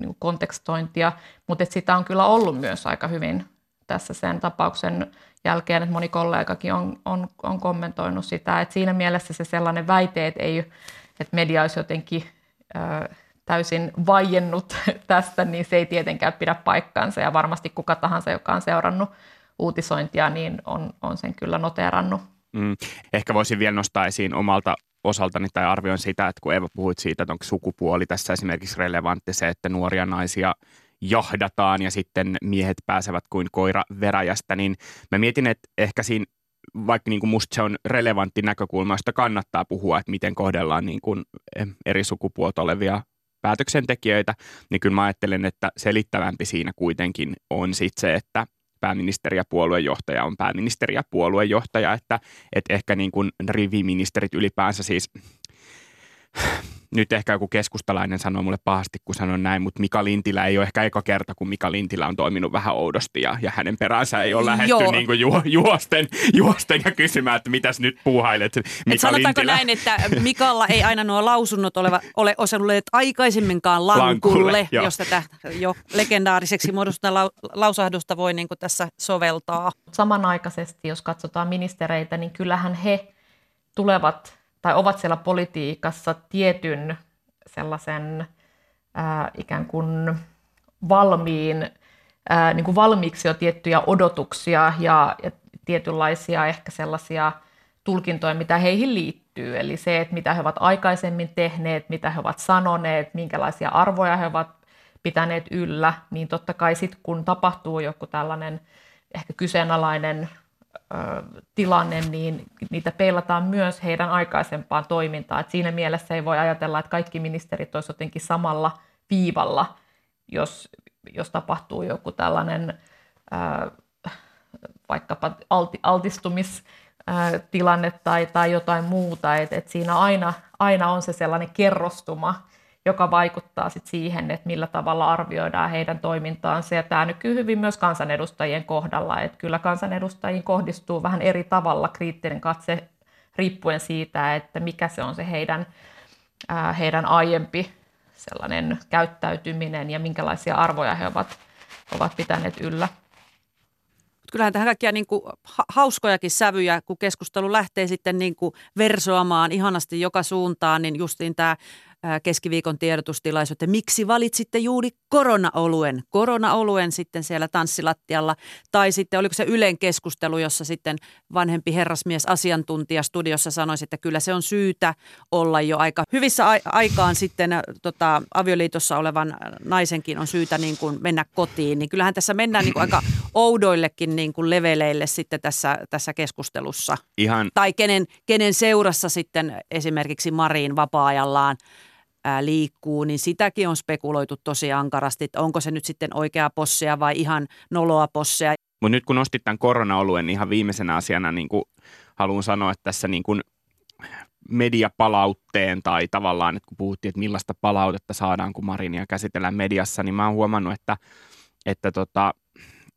niin 0.00 0.16
kontekstointia, 0.18 1.12
mutta 1.46 1.64
sitä 1.70 1.96
on 1.96 2.04
kyllä 2.04 2.26
ollut 2.26 2.60
myös 2.60 2.86
aika 2.86 3.08
hyvin 3.08 3.53
tässä 3.86 4.14
sen 4.14 4.40
tapauksen 4.40 5.10
jälkeen, 5.44 5.82
että 5.82 5.92
moni 5.92 6.08
kollegakin 6.08 6.74
on, 6.74 7.00
on, 7.04 7.28
on 7.42 7.60
kommentoinut 7.60 8.24
sitä. 8.24 8.60
Että 8.60 8.72
siinä 8.72 8.92
mielessä 8.92 9.32
se 9.32 9.44
sellainen 9.44 9.86
väite, 9.86 10.26
että, 10.26 10.42
ei, 10.42 10.58
että 11.20 11.36
media 11.36 11.62
olisi 11.62 11.80
jotenkin 11.80 12.24
ö, 12.76 13.08
täysin 13.44 13.92
vaiennut 14.06 14.76
tästä, 15.06 15.44
niin 15.44 15.64
se 15.64 15.76
ei 15.76 15.86
tietenkään 15.86 16.32
pidä 16.32 16.54
paikkaansa. 16.54 17.20
Ja 17.20 17.32
varmasti 17.32 17.70
kuka 17.70 17.94
tahansa, 17.94 18.30
joka 18.30 18.52
on 18.54 18.62
seurannut 18.62 19.10
uutisointia, 19.58 20.30
niin 20.30 20.62
on, 20.64 20.92
on 21.02 21.16
sen 21.16 21.34
kyllä 21.34 21.58
noteerannut. 21.58 22.20
Mm. 22.52 22.76
Ehkä 23.12 23.34
voisin 23.34 23.58
vielä 23.58 23.74
nostaa 23.74 24.06
esiin 24.06 24.34
omalta 24.34 24.74
osaltani 25.04 25.46
tai 25.52 25.64
arvioin 25.64 25.98
sitä, 25.98 26.28
että 26.28 26.40
kun 26.42 26.54
Eva 26.54 26.66
puhuit 26.74 26.98
siitä, 26.98 27.22
että 27.22 27.32
onko 27.32 27.44
sukupuoli 27.44 28.06
tässä 28.06 28.32
esimerkiksi 28.32 28.78
relevantti 28.78 29.32
se, 29.32 29.48
että 29.48 29.68
nuoria 29.68 30.06
naisia– 30.06 30.54
jahdataan 31.10 31.82
ja 31.82 31.90
sitten 31.90 32.36
miehet 32.42 32.76
pääsevät 32.86 33.24
kuin 33.30 33.46
koira 33.52 33.82
veräjästä, 34.00 34.56
niin 34.56 34.74
mä 35.10 35.18
mietin, 35.18 35.46
että 35.46 35.68
ehkä 35.78 36.02
siinä 36.02 36.24
vaikka 36.86 37.10
niin 37.10 37.20
kuin 37.20 37.30
musta 37.30 37.54
se 37.54 37.62
on 37.62 37.76
relevantti 37.84 38.42
näkökulma, 38.42 38.94
josta 38.94 39.12
kannattaa 39.12 39.64
puhua, 39.64 39.98
että 39.98 40.10
miten 40.10 40.34
kohdellaan 40.34 40.86
niin 40.86 41.00
kuin 41.00 41.24
eri 41.86 42.04
sukupuolta 42.04 42.62
olevia 42.62 43.02
päätöksentekijöitä, 43.42 44.34
niin 44.70 44.80
kyllä 44.80 44.94
mä 44.94 45.02
ajattelen, 45.02 45.44
että 45.44 45.70
selittävämpi 45.76 46.44
siinä 46.44 46.72
kuitenkin 46.76 47.36
on 47.50 47.74
sitten 47.74 48.00
se, 48.00 48.14
että 48.14 48.46
pääministeri 48.80 49.36
ja 49.36 49.44
puoluejohtaja 49.48 50.24
on 50.24 50.36
pääministeri 50.36 50.94
ja 50.94 51.02
puoluejohtaja, 51.10 51.92
että, 51.92 52.20
että 52.52 52.74
ehkä 52.74 52.96
niin 52.96 53.10
kuin 53.10 53.30
riviministerit 53.48 54.34
ylipäänsä 54.34 54.82
siis 54.82 55.10
nyt 56.94 57.12
ehkä 57.12 57.32
joku 57.32 57.48
keskustalainen 57.48 58.18
sanoo 58.18 58.42
mulle 58.42 58.56
pahasti, 58.64 58.98
kun 59.04 59.14
sanon 59.14 59.42
näin, 59.42 59.62
mutta 59.62 59.80
Mika 59.80 60.04
Lintilä 60.04 60.46
ei 60.46 60.58
ole 60.58 60.66
ehkä 60.66 60.82
eka 60.82 61.02
kerta, 61.02 61.34
kun 61.34 61.48
Mika 61.48 61.72
Lintilä 61.72 62.06
on 62.06 62.16
toiminut 62.16 62.52
vähän 62.52 62.74
oudosti 62.74 63.20
ja, 63.20 63.38
ja 63.42 63.52
hänen 63.54 63.76
peränsä 63.78 64.22
ei 64.22 64.34
ole 64.34 64.46
lähdetty 64.46 64.84
niin 64.92 65.06
kuin 65.06 65.20
ju, 65.20 65.42
juosten, 65.44 66.08
juosten 66.34 66.80
ja 66.84 66.90
kysymään, 66.90 67.36
että 67.36 67.50
mitäs 67.50 67.80
nyt 67.80 67.98
puuhailet 68.04 68.56
Mika 68.56 68.94
Et 68.94 69.00
sanotaanko 69.00 69.40
Lintilä. 69.40 69.56
näin, 69.56 69.70
että 69.70 69.96
Mikalla 70.20 70.66
ei 70.66 70.82
aina 70.82 71.04
nuo 71.04 71.24
lausunnot 71.24 71.76
oleva, 71.76 72.00
ole 72.16 72.34
osanneet 72.38 72.84
aikaisemminkaan 72.92 73.86
lankulle, 73.86 74.42
lankulle 74.42 74.68
jos 74.84 74.96
tätä 74.96 75.22
jo 75.58 75.74
legendaariseksi 75.94 76.72
muodostunutta 76.72 77.14
lau, 77.14 77.30
lausahdusta 77.52 78.16
voi 78.16 78.34
niin 78.34 78.48
kuin 78.48 78.58
tässä 78.58 78.88
soveltaa. 79.00 79.72
Samanaikaisesti, 79.92 80.88
jos 80.88 81.02
katsotaan 81.02 81.48
ministereitä, 81.48 82.16
niin 82.16 82.30
kyllähän 82.30 82.74
he 82.74 83.14
tulevat 83.76 84.43
tai 84.64 84.74
ovat 84.74 84.98
siellä 84.98 85.16
politiikassa 85.16 86.14
tietyn 86.28 86.98
sellaisen 87.46 88.26
ää, 88.94 89.30
ikään 89.38 89.66
kuin 89.66 90.18
valmiin 90.88 91.70
ää, 92.28 92.54
niin 92.54 92.64
kuin 92.64 92.74
valmiiksi 92.74 93.28
jo 93.28 93.34
tiettyjä 93.34 93.82
odotuksia 93.86 94.72
ja, 94.78 95.16
ja 95.22 95.30
tietynlaisia 95.64 96.46
ehkä 96.46 96.70
sellaisia 96.70 97.32
tulkintoja, 97.84 98.34
mitä 98.34 98.58
heihin 98.58 98.94
liittyy. 98.94 99.58
Eli 99.58 99.76
se, 99.76 100.00
että 100.00 100.14
mitä 100.14 100.34
he 100.34 100.40
ovat 100.40 100.56
aikaisemmin 100.60 101.28
tehneet, 101.28 101.88
mitä 101.88 102.10
he 102.10 102.20
ovat 102.20 102.38
sanoneet, 102.38 103.14
minkälaisia 103.14 103.68
arvoja 103.68 104.16
he 104.16 104.26
ovat 104.26 104.48
pitäneet 105.02 105.46
yllä, 105.50 105.94
niin 106.10 106.28
totta 106.28 106.54
kai 106.54 106.74
sitten 106.74 107.00
kun 107.02 107.24
tapahtuu 107.24 107.80
joku 107.80 108.06
tällainen 108.06 108.60
ehkä 109.14 109.32
kyseenalainen 109.36 110.28
tilanne, 111.54 112.00
niin 112.00 112.44
niitä 112.70 112.92
peilataan 112.92 113.44
myös 113.44 113.84
heidän 113.84 114.10
aikaisempaan 114.10 114.84
toimintaan. 114.88 115.40
Et 115.40 115.50
siinä 115.50 115.70
mielessä 115.70 116.14
ei 116.14 116.24
voi 116.24 116.38
ajatella, 116.38 116.78
että 116.78 116.90
kaikki 116.90 117.20
ministerit 117.20 117.74
olisivat 117.74 117.94
jotenkin 117.94 118.22
samalla 118.22 118.78
viivalla, 119.10 119.74
jos, 120.28 120.68
jos 121.12 121.30
tapahtuu 121.30 121.82
joku 121.82 122.12
tällainen 122.12 122.78
ö, 123.32 123.36
vaikkapa 124.88 125.36
alti, 125.50 125.80
altistumistilanne 125.82 127.92
tai, 128.04 128.26
tai 128.26 128.52
jotain 128.52 128.84
muuta. 128.84 129.36
Et, 129.36 129.52
et 129.52 129.68
siinä 129.68 129.98
aina, 129.98 130.32
aina 130.58 130.90
on 130.90 131.02
se 131.02 131.12
sellainen 131.12 131.50
kerrostuma, 131.50 132.46
joka 132.86 133.10
vaikuttaa 133.10 133.70
sit 133.70 133.86
siihen, 133.86 134.30
että 134.30 134.46
millä 134.46 134.66
tavalla 134.66 135.12
arvioidaan 135.12 135.70
heidän 135.70 135.98
toimintaansa. 135.98 136.74
Ja 136.74 136.82
tämä 136.82 137.04
nykyy 137.04 137.34
hyvin 137.34 137.58
myös 137.58 137.76
kansanedustajien 137.76 138.64
kohdalla, 138.64 139.20
että 139.20 139.38
kyllä 139.38 139.58
kansanedustajiin 139.58 140.42
kohdistuu 140.42 141.02
vähän 141.02 141.22
eri 141.22 141.44
tavalla 141.44 141.88
kriittinen 141.88 142.40
katse 142.40 142.88
riippuen 143.36 143.80
siitä, 143.80 144.36
että 144.36 144.60
mikä 144.60 144.88
se 144.88 145.02
on 145.02 145.14
se 145.14 145.30
heidän, 145.30 145.66
ää, 146.48 146.72
heidän 146.72 147.06
aiempi 147.06 147.70
sellainen 148.14 148.78
käyttäytyminen 148.90 149.90
ja 149.90 149.98
minkälaisia 149.98 150.54
arvoja 150.54 150.94
he 150.94 151.06
ovat, 151.06 151.38
ovat 151.94 152.16
pitäneet 152.16 152.60
yllä. 152.60 152.88
Kyllähän 154.32 154.52
tähän 154.52 154.66
kaikkia 154.66 154.92
niin 154.92 155.06
kuin 155.06 155.22
hauskojakin 155.68 156.30
sävyjä, 156.30 156.80
kun 156.82 156.98
keskustelu 156.98 157.52
lähtee 157.52 157.86
sitten 157.86 158.18
niin 158.18 158.36
kuin 158.36 158.52
versoamaan 158.78 159.52
ihanasti 159.52 160.00
joka 160.00 160.22
suuntaan, 160.22 160.82
niin 160.82 160.96
justiin 160.96 161.34
tämä 161.34 161.56
keskiviikon 162.22 162.78
tiedotustilaisuus, 162.78 163.52
että 163.52 163.66
miksi 163.66 164.06
valitsitte 164.06 164.58
juuri 164.58 164.88
koronaoluen, 165.08 166.02
koronaoluen 166.10 166.92
sitten 166.92 167.24
siellä 167.24 167.48
tanssilattialla, 167.48 168.36
tai 168.72 168.92
sitten 168.92 169.20
oliko 169.20 169.34
se 169.34 169.44
Ylen 169.44 169.78
keskustelu, 169.78 170.38
jossa 170.38 170.64
sitten 170.64 170.96
vanhempi 171.34 171.74
herrasmies 171.74 172.26
asiantuntija 172.26 173.02
studiossa 173.02 173.50
sanoi, 173.50 173.76
että 173.82 173.98
kyllä 173.98 174.20
se 174.20 174.34
on 174.34 174.42
syytä 174.42 174.94
olla 175.32 175.60
jo 175.60 175.78
aika 175.78 176.04
hyvissä 176.12 176.44
aikaan 176.64 177.14
sitten 177.14 177.50
tota, 177.82 178.22
avioliitossa 178.34 178.98
olevan 178.98 179.36
naisenkin 179.64 180.18
on 180.18 180.26
syytä 180.26 180.58
niin 180.58 180.76
kuin 180.76 180.98
mennä 181.00 181.24
kotiin, 181.34 181.78
niin 181.78 181.88
kyllähän 181.88 182.14
tässä 182.14 182.34
mennään 182.34 182.64
niin 182.64 182.72
kuin 182.72 182.80
aika 182.80 183.02
oudoillekin 183.34 184.16
niin 184.16 184.32
kuin 184.32 184.50
leveleille 184.50 185.06
sitten 185.06 185.40
tässä, 185.40 185.78
tässä 185.90 186.14
keskustelussa. 186.14 186.96
Ihan. 187.18 187.50
Tai 187.54 187.72
kenen, 187.72 188.06
kenen 188.26 188.54
seurassa 188.54 189.08
sitten 189.08 189.60
esimerkiksi 189.70 190.30
Mariin 190.30 190.76
vapaa-ajallaan 190.76 191.56
ää, 192.24 192.44
liikkuu, 192.44 193.04
niin 193.04 193.18
sitäkin 193.18 193.68
on 193.68 193.76
spekuloitu 193.76 194.36
tosi 194.44 194.72
ankarasti, 194.72 195.24
että 195.24 195.40
onko 195.40 195.60
se 195.60 195.70
nyt 195.70 195.84
sitten 195.84 196.16
oikea 196.16 196.50
posseja 196.50 197.00
vai 197.00 197.14
ihan 197.16 197.46
noloa 197.70 198.08
posseja. 198.12 198.54
Mutta 198.80 198.96
nyt 198.96 199.04
kun 199.04 199.16
nostit 199.16 199.44
tämän 199.44 199.58
korona-oluen, 199.58 200.26
niin 200.26 200.34
ihan 200.34 200.50
viimeisenä 200.50 200.96
asiana 200.96 201.32
niin 201.32 201.48
kuin 201.48 201.64
haluan 202.14 202.42
sanoa, 202.42 202.70
että 202.70 202.82
tässä 202.84 203.08
niin 203.08 203.22
kuin 203.22 203.40
mediapalautteen 204.48 205.82
tai 205.82 206.08
tavallaan, 206.10 206.56
että 206.56 206.66
kun 206.68 206.76
puhuttiin, 206.76 207.10
että 207.10 207.18
millaista 207.18 207.54
palautetta 207.60 208.14
saadaan, 208.14 208.52
kun 208.52 208.64
Marinia 208.64 209.06
käsitellään 209.06 209.54
mediassa, 209.54 210.02
niin 210.02 210.14
mä 210.14 210.26
oon 210.26 210.34
huomannut, 210.34 210.72
että, 210.72 210.96
että 211.66 211.92
tota, 211.92 212.34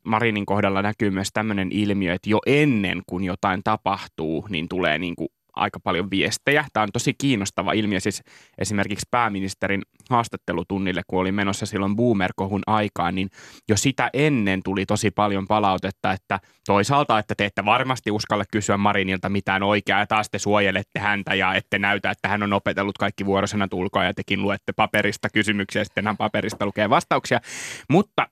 Marinin 0.04 0.46
kohdalla 0.46 0.82
näkyy 0.82 1.10
myös 1.10 1.28
tämmöinen 1.32 1.68
ilmiö, 1.72 2.14
että 2.14 2.30
jo 2.30 2.38
ennen 2.46 3.02
kuin 3.06 3.24
jotain 3.24 3.60
tapahtuu, 3.64 4.46
niin 4.48 4.68
tulee 4.68 4.98
niin 4.98 5.16
kuin 5.16 5.28
aika 5.58 5.80
paljon 5.80 6.10
viestejä. 6.10 6.64
Tämä 6.72 6.82
on 6.82 6.92
tosi 6.92 7.14
kiinnostava 7.18 7.72
ilmiö. 7.72 8.00
Siis 8.00 8.22
esimerkiksi 8.58 9.06
pääministerin 9.10 9.82
haastattelutunnille, 10.10 11.02
kun 11.06 11.20
oli 11.20 11.32
menossa 11.32 11.66
silloin 11.66 11.96
boomer-kohun 11.96 12.62
aikaan, 12.66 13.14
niin 13.14 13.30
jo 13.68 13.76
sitä 13.76 14.10
ennen 14.12 14.62
tuli 14.62 14.86
tosi 14.86 15.10
paljon 15.10 15.46
palautetta, 15.46 16.12
että 16.12 16.40
toisaalta, 16.66 17.18
että 17.18 17.34
te 17.34 17.44
ette 17.44 17.64
varmasti 17.64 18.10
uskalla 18.10 18.44
kysyä 18.52 18.76
Marinilta 18.76 19.28
mitään 19.28 19.62
oikeaa, 19.62 20.00
ja 20.00 20.06
taas 20.06 20.30
te 20.30 20.38
suojelette 20.38 20.98
häntä 20.98 21.34
ja 21.34 21.54
ette 21.54 21.78
näytä, 21.78 22.10
että 22.10 22.28
hän 22.28 22.42
on 22.42 22.52
opetellut 22.52 22.98
kaikki 22.98 23.26
vuorosena 23.26 23.68
tulkoa 23.68 24.04
ja 24.04 24.14
tekin 24.14 24.42
luette 24.42 24.72
paperista 24.72 25.28
kysymyksiä, 25.32 25.80
ja 25.80 25.84
sitten 25.84 26.06
hän 26.06 26.16
paperista 26.16 26.66
lukee 26.66 26.90
vastauksia. 26.90 27.40
Mutta 27.90 28.28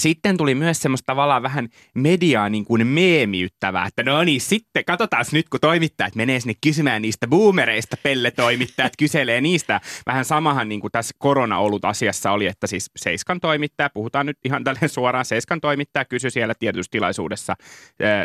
sitten 0.00 0.36
tuli 0.36 0.54
myös 0.54 0.80
semmoista 0.82 1.06
tavallaan 1.06 1.42
vähän 1.42 1.68
mediaa 1.94 2.48
niin 2.48 2.64
kuin 2.64 2.86
meemiyttävää, 2.86 3.86
että 3.86 4.02
no 4.02 4.24
niin, 4.24 4.40
sitten 4.40 4.84
katsotaan 4.84 5.24
nyt, 5.32 5.48
kun 5.48 5.60
toimittajat 5.60 6.14
menee 6.14 6.40
sinne 6.40 6.54
kysymään 6.60 7.02
niistä 7.02 7.26
boomereista, 7.26 7.96
pelle-toimittajat 8.02 8.92
kyselee 8.98 9.40
niistä. 9.40 9.80
Vähän 10.06 10.24
samahan 10.24 10.68
niin 10.68 10.80
kuin 10.80 10.92
tässä 10.92 11.14
korona 11.18 11.58
ollut 11.58 11.84
asiassa 11.84 12.32
oli, 12.32 12.46
että 12.46 12.66
siis 12.66 12.90
Seiskan 12.96 13.40
toimittaja, 13.40 13.90
puhutaan 13.90 14.26
nyt 14.26 14.38
ihan 14.44 14.64
tälle 14.64 14.88
suoraan, 14.88 15.24
Seiskan 15.24 15.60
toimittaja 15.60 16.04
kysyi 16.04 16.30
siellä 16.30 16.54
tiedotustilaisuudessa 16.58 17.56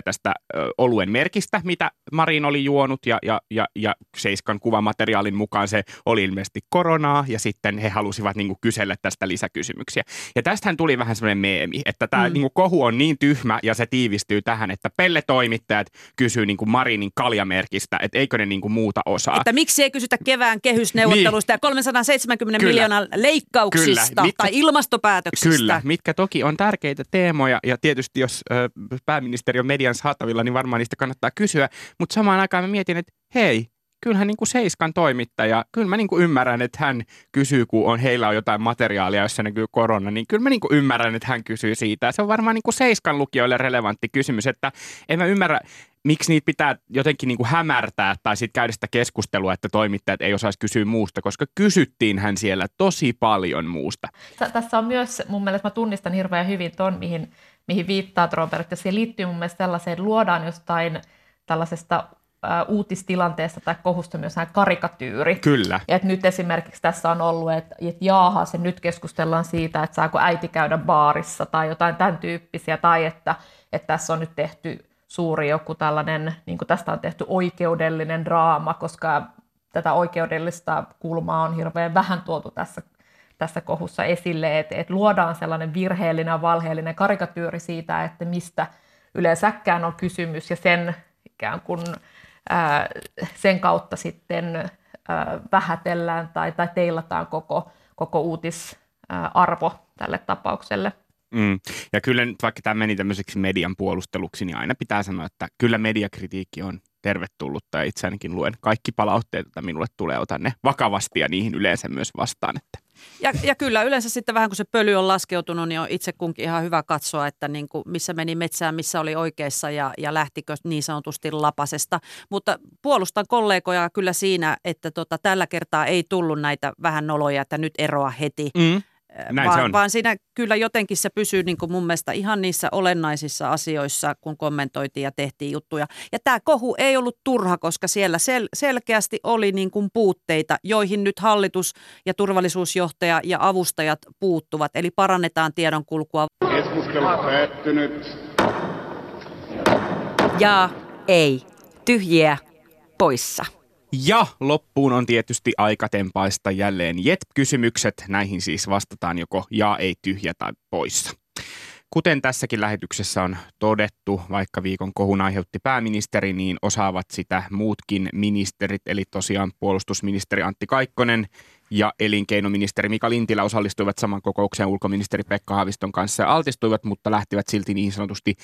tästä 0.06 0.34
oluen 0.78 1.12
merkistä, 1.12 1.62
mitä 1.64 1.92
Marin 2.12 2.46
oli 2.46 2.64
juonut 2.64 3.06
ja, 3.06 3.20
ja, 3.26 3.42
ja, 3.52 3.68
ja 3.76 3.96
Seiskan 4.18 4.60
kuvamateriaalin 4.60 5.36
mukaan 5.36 5.68
se 5.68 5.84
oli 6.06 6.24
ilmeisesti 6.24 6.60
koronaa 6.70 7.26
ja 7.28 7.40
sitten 7.40 7.78
he 7.78 7.90
halusivat 7.90 8.36
niin 8.36 8.48
kuin 8.48 8.58
kysellä 8.62 8.96
tästä 9.02 9.28
lisäkysymyksiä. 9.28 10.04
Ja 10.36 10.44
tästähän 10.44 10.78
tuli 10.78 10.98
vähän 10.98 11.16
semmoinen 11.16 11.38
meemi 11.38 11.65
meemi, 11.68 11.82
että 11.86 12.08
tämä 12.08 12.30
mm. 12.30 12.34
niin 12.34 12.50
kohu 12.54 12.84
on 12.84 12.98
niin 12.98 13.18
tyhmä 13.20 13.60
ja 13.64 13.74
se 13.74 13.86
tiivistyy 13.86 14.42
tähän, 14.42 14.72
että 14.72 14.90
Pelle-toimittajat 14.98 15.88
kysyy 16.16 16.46
niin 16.46 16.58
kuin 16.58 16.70
Marinin 16.70 17.12
kaljamerkistä, 17.16 17.98
että 18.02 18.18
eikö 18.18 18.38
ne 18.38 18.46
niin 18.46 18.62
kuin 18.62 18.72
muuta 18.72 19.02
osaa. 19.06 19.38
Että 19.38 19.54
miksi 19.54 19.84
ei 19.84 19.92
kysytä 19.92 20.18
kevään 20.26 20.62
kehysneuvottelusta 20.62 21.54
niin. 21.54 21.56
ja 21.56 21.60
370 21.60 22.60
Kyllä. 22.60 22.72
miljoonan 22.72 23.08
leikkauksista 23.16 24.22
Kyllä. 24.22 24.34
tai 24.38 24.50
ilmastopäätöksistä. 24.52 25.58
Kyllä, 25.58 25.82
mitkä 25.84 26.14
toki 26.14 26.44
on 26.44 26.58
tärkeitä 26.58 27.04
teemoja 27.12 27.60
ja 27.64 27.78
tietysti 27.78 28.20
jos 28.20 28.42
ö, 28.52 28.70
pääministeri 29.06 29.60
on 29.60 29.68
median 29.68 29.96
saatavilla, 29.96 30.44
niin 30.44 30.54
varmaan 30.54 30.80
niistä 30.80 30.96
kannattaa 30.96 31.32
kysyä, 31.36 31.70
mutta 32.00 32.14
samaan 32.14 32.40
aikaan 32.40 32.64
mä 32.64 32.68
mietin, 32.68 32.98
että 32.98 33.14
hei, 33.36 33.68
kyllähän 34.06 34.28
niin 34.28 34.38
kuin 34.38 34.48
Seiskan 34.48 34.94
toimittaja, 34.94 35.66
kyllä 35.72 35.88
mä 35.88 35.98
niin 35.98 36.08
kuin 36.08 36.24
ymmärrän, 36.24 36.62
että 36.62 36.78
hän 36.82 37.04
kysyy, 37.32 37.66
kun 37.66 37.86
on, 37.86 38.00
heillä 38.00 38.28
on 38.28 38.36
jotain 38.36 38.62
materiaalia, 38.62 39.22
jossa 39.22 39.44
näkyy 39.44 39.66
korona, 39.72 40.12
niin 40.12 40.26
kyllä 40.30 40.44
mä 40.44 40.50
niin 40.50 40.60
kuin 40.60 40.78
ymmärrän, 40.78 41.16
että 41.16 41.28
hän 41.28 41.44
kysyy 41.44 41.76
siitä. 41.76 42.12
Se 42.12 42.22
on 42.22 42.28
varmaan 42.28 42.54
niin 42.56 42.64
kuin 42.64 42.74
Seiskan 42.74 43.18
lukijoille 43.18 43.58
relevantti 43.58 44.10
kysymys, 44.10 44.48
että 44.48 44.72
en 45.10 45.20
mä 45.20 45.26
ymmärrä, 45.26 45.60
miksi 46.04 46.32
niitä 46.32 46.46
pitää 46.46 46.76
jotenkin 46.90 47.28
niin 47.28 47.38
kuin 47.38 47.48
hämärtää 47.48 48.16
tai 48.24 48.38
sitten 48.38 48.60
käydä 48.60 48.74
sitä 48.74 48.88
keskustelua, 48.92 49.54
että 49.54 49.70
toimittajat 49.72 50.22
ei 50.22 50.34
osaisi 50.34 50.60
kysyä 50.60 50.86
muusta, 50.86 51.22
koska 51.22 51.46
kysyttiin 51.56 52.20
hän 52.20 52.38
siellä 52.38 52.68
tosi 52.78 53.14
paljon 53.14 53.66
muusta. 53.66 54.08
Tässä 54.54 54.78
on 54.78 54.86
myös, 54.86 55.24
mun 55.30 55.44
mielestä 55.44 55.66
mä 55.66 55.72
tunnistan 55.72 56.14
hirveän 56.14 56.48
hyvin 56.48 56.72
ton, 56.76 56.94
mihin, 57.00 57.32
mihin 57.68 57.88
viittaat 57.88 58.34
Robert, 58.34 58.72
ja 58.72 58.78
se 58.78 58.94
liittyy 58.94 59.26
mun 59.26 59.36
mielestä 59.36 59.64
sellaiseen, 59.64 60.04
luodaan 60.04 60.46
jostain 60.46 61.02
tällaisesta 61.46 62.08
uutistilanteesta 62.68 63.62
tai 63.62 63.76
kohusta 63.84 64.18
myös 64.18 64.36
karikatyyri. 64.52 65.36
Kyllä. 65.36 65.80
Ja 65.88 65.96
että 65.96 66.08
nyt 66.08 66.26
esimerkiksi 66.26 66.82
tässä 66.82 67.12
on 67.12 67.22
ollut, 67.22 67.52
että, 67.52 67.76
että 67.82 68.06
jaaha, 68.06 68.46
se 68.46 68.58
nyt 68.58 68.80
keskustellaan 68.80 69.46
siitä, 69.46 69.84
että 69.84 69.96
saako 69.96 70.20
äiti 70.20 70.48
käydä 70.48 70.78
baarissa 70.78 71.46
tai 71.46 71.68
jotain 71.68 71.96
tämän 71.96 72.18
tyyppisiä, 72.18 72.78
tai 72.78 73.06
että, 73.06 73.36
että 73.74 73.88
tässä 73.88 74.14
on 74.14 74.20
nyt 74.20 74.36
tehty 74.36 74.86
suuri 75.08 75.50
joku 75.50 75.76
tällainen, 75.76 76.36
niin 76.46 76.58
kuin 76.58 76.68
tästä 76.68 76.92
on 76.92 77.00
tehty 77.00 77.26
oikeudellinen 77.28 78.26
draama, 78.26 78.74
koska 78.74 79.24
tätä 79.72 79.94
oikeudellista 79.94 80.84
kulmaa 81.00 81.44
on 81.44 81.56
hirveän 81.56 81.94
vähän 81.94 82.22
tuotu 82.22 82.52
tässä, 82.52 82.82
tässä 83.38 83.62
kohussa 83.62 84.04
esille, 84.04 84.60
että, 84.60 84.76
että 84.76 84.94
luodaan 84.94 85.36
sellainen 85.36 85.74
virheellinen 85.74 86.32
ja 86.32 86.42
valheellinen 86.42 86.96
karikatyyri 86.96 87.60
siitä, 87.60 88.04
että 88.04 88.26
mistä 88.26 88.68
yleensäkään 89.16 89.86
on 89.86 89.94
kysymys, 89.94 90.50
ja 90.50 90.56
sen 90.56 90.96
ikään 91.26 91.62
kuin 91.62 91.80
sen 93.36 93.60
kautta 93.60 93.96
sitten 93.96 94.70
vähätellään 95.52 96.30
tai, 96.34 96.52
tai 96.52 96.68
teilataan 96.76 97.28
koko, 97.28 97.72
koko 97.96 98.22
uutisarvo 98.22 99.72
tälle 99.98 100.18
tapaukselle. 100.18 100.92
Mm. 101.36 101.60
Ja 101.94 102.02
kyllä 102.02 102.26
nyt 102.26 102.36
vaikka 102.44 102.62
tämä 102.62 102.74
meni 102.74 102.96
tämmöiseksi 102.96 103.40
median 103.40 103.76
puolusteluksi, 103.78 104.46
niin 104.46 104.58
aina 104.58 104.76
pitää 104.80 105.04
sanoa, 105.04 105.26
että 105.26 105.48
kyllä 105.58 105.78
mediakritiikki 105.78 106.62
on 106.62 106.80
tervetullutta 107.02 107.78
ja 107.78 107.84
itse 107.84 108.08
ainakin 108.08 108.36
luen 108.36 108.54
kaikki 108.60 108.92
palautteet, 108.92 109.48
että 109.48 109.62
minulle 109.62 109.86
tulee, 109.98 110.20
otan 110.20 110.44
ne 110.44 110.54
vakavasti 110.64 111.20
ja 111.20 111.28
niihin 111.30 111.56
yleensä 111.56 111.88
myös 111.88 112.12
vastaan. 112.18 112.58
Että 112.58 112.85
ja, 113.20 113.32
ja 113.44 113.56
kyllä 113.56 113.84
yleensä 113.84 114.10
sitten 114.10 114.36
vähän 114.36 114.50
kun 114.50 114.56
se 114.56 114.64
pöly 114.64 114.96
on 114.96 115.08
laskeutunut, 115.08 115.70
niin 115.70 115.80
on 115.80 115.88
itse 115.90 116.14
kunkin 116.14 116.46
ihan 116.46 116.64
hyvä 116.64 116.84
katsoa, 116.84 117.28
että 117.28 117.48
niin 117.48 117.70
kuin 117.70 117.84
missä 117.88 118.14
meni 118.14 118.36
metsään, 118.36 118.76
missä 118.76 119.00
oli 119.00 119.16
oikeassa 119.16 119.72
ja, 119.72 119.94
ja 119.98 120.14
lähtikö 120.14 120.56
niin 120.64 120.84
sanotusti 120.84 121.32
lapasesta. 121.32 122.00
Mutta 122.30 122.60
puolustan 122.82 123.26
kollegoja 123.28 123.90
kyllä 123.90 124.14
siinä, 124.14 124.58
että 124.66 124.92
tota, 124.92 125.18
tällä 125.18 125.48
kertaa 125.48 125.86
ei 125.86 126.04
tullut 126.10 126.42
näitä 126.42 126.74
vähän 126.82 127.08
noloja, 127.08 127.42
että 127.42 127.58
nyt 127.58 127.74
eroa 127.78 128.10
heti. 128.10 128.50
Mm 128.58 128.82
Näin 129.32 129.48
vaan, 129.48 129.60
se 129.60 129.64
on. 129.64 129.72
vaan 129.72 129.90
siinä 129.90 130.16
kyllä 130.36 130.56
jotenkin 130.56 130.98
se 130.98 131.10
pysyy 131.10 131.44
niin 131.44 131.58
kuin 131.58 131.72
mun 131.72 131.86
mielestä 131.86 132.12
ihan 132.12 132.42
niissä 132.42 132.70
olennaisissa 132.72 133.52
asioissa, 133.52 134.16
kun 134.22 134.38
kommentoitiin 134.38 135.04
ja 135.04 135.12
tehtiin 135.12 135.52
juttuja. 135.52 135.86
Ja 136.12 136.20
tämä 136.24 136.40
kohu 136.44 136.76
ei 136.78 136.98
ollut 136.98 137.18
turha, 137.24 137.58
koska 137.58 137.88
siellä 137.88 138.18
sel- 138.18 138.50
selkeästi 138.56 139.20
oli 139.24 139.52
niin 139.52 139.72
kuin 139.72 139.90
puutteita, 139.94 140.58
joihin 140.64 141.04
nyt 141.04 141.20
hallitus 141.20 141.74
ja 142.06 142.14
turvallisuusjohtaja 142.14 143.22
ja 143.24 143.38
avustajat 143.42 144.00
puuttuvat. 144.20 144.72
Eli 144.76 144.92
parannetaan 144.92 145.54
tiedonkulkua. 145.54 146.28
Keskustelu 146.50 147.06
päättynyt. 147.06 148.18
Ja 150.40 150.70
ei. 151.08 151.44
Tyhjiä 151.86 152.38
poissa. 152.98 153.46
Ja 154.04 154.28
loppuun 154.40 154.94
on 154.94 155.06
tietysti 155.06 155.54
aika 155.58 155.90
tempaista 155.90 156.52
jälleen 156.52 157.06
jet-kysymykset. 157.06 158.06
Näihin 158.08 158.42
siis 158.42 158.70
vastataan 158.70 159.18
joko 159.18 159.46
ja, 159.52 159.78
ei, 159.78 159.96
tyhjä 160.02 160.34
tai 160.38 160.52
poissa. 160.70 161.14
Kuten 161.90 162.22
tässäkin 162.22 162.62
lähetyksessä 162.62 163.24
on 163.24 163.38
todettu, 163.60 164.22
vaikka 164.30 164.64
viikon 164.64 164.92
kohun 164.94 165.22
aiheutti 165.22 165.60
pääministeri, 165.64 166.34
niin 166.34 166.58
osaavat 166.62 167.06
sitä 167.12 167.44
muutkin 167.52 168.10
ministerit, 168.14 168.82
eli 168.86 169.04
tosiaan 169.12 169.52
puolustusministeri 169.60 170.42
Antti 170.42 170.68
Kaikkonen 170.68 171.26
ja 171.72 171.94
elinkeinoministeri 172.00 172.90
Mika 172.90 173.10
Lintilä 173.10 173.44
osallistuivat 173.44 173.98
saman 173.98 174.22
kokoukseen 174.22 174.70
ulkoministeri 174.70 175.24
Pekka 175.24 175.56
Haaviston 175.56 175.92
kanssa 175.92 176.24
ja 176.24 176.30
altistuivat, 176.30 176.84
mutta 176.84 177.12
lähtivät 177.12 177.48
silti 177.48 177.74
niin 177.74 177.92
sanotusti 177.92 178.36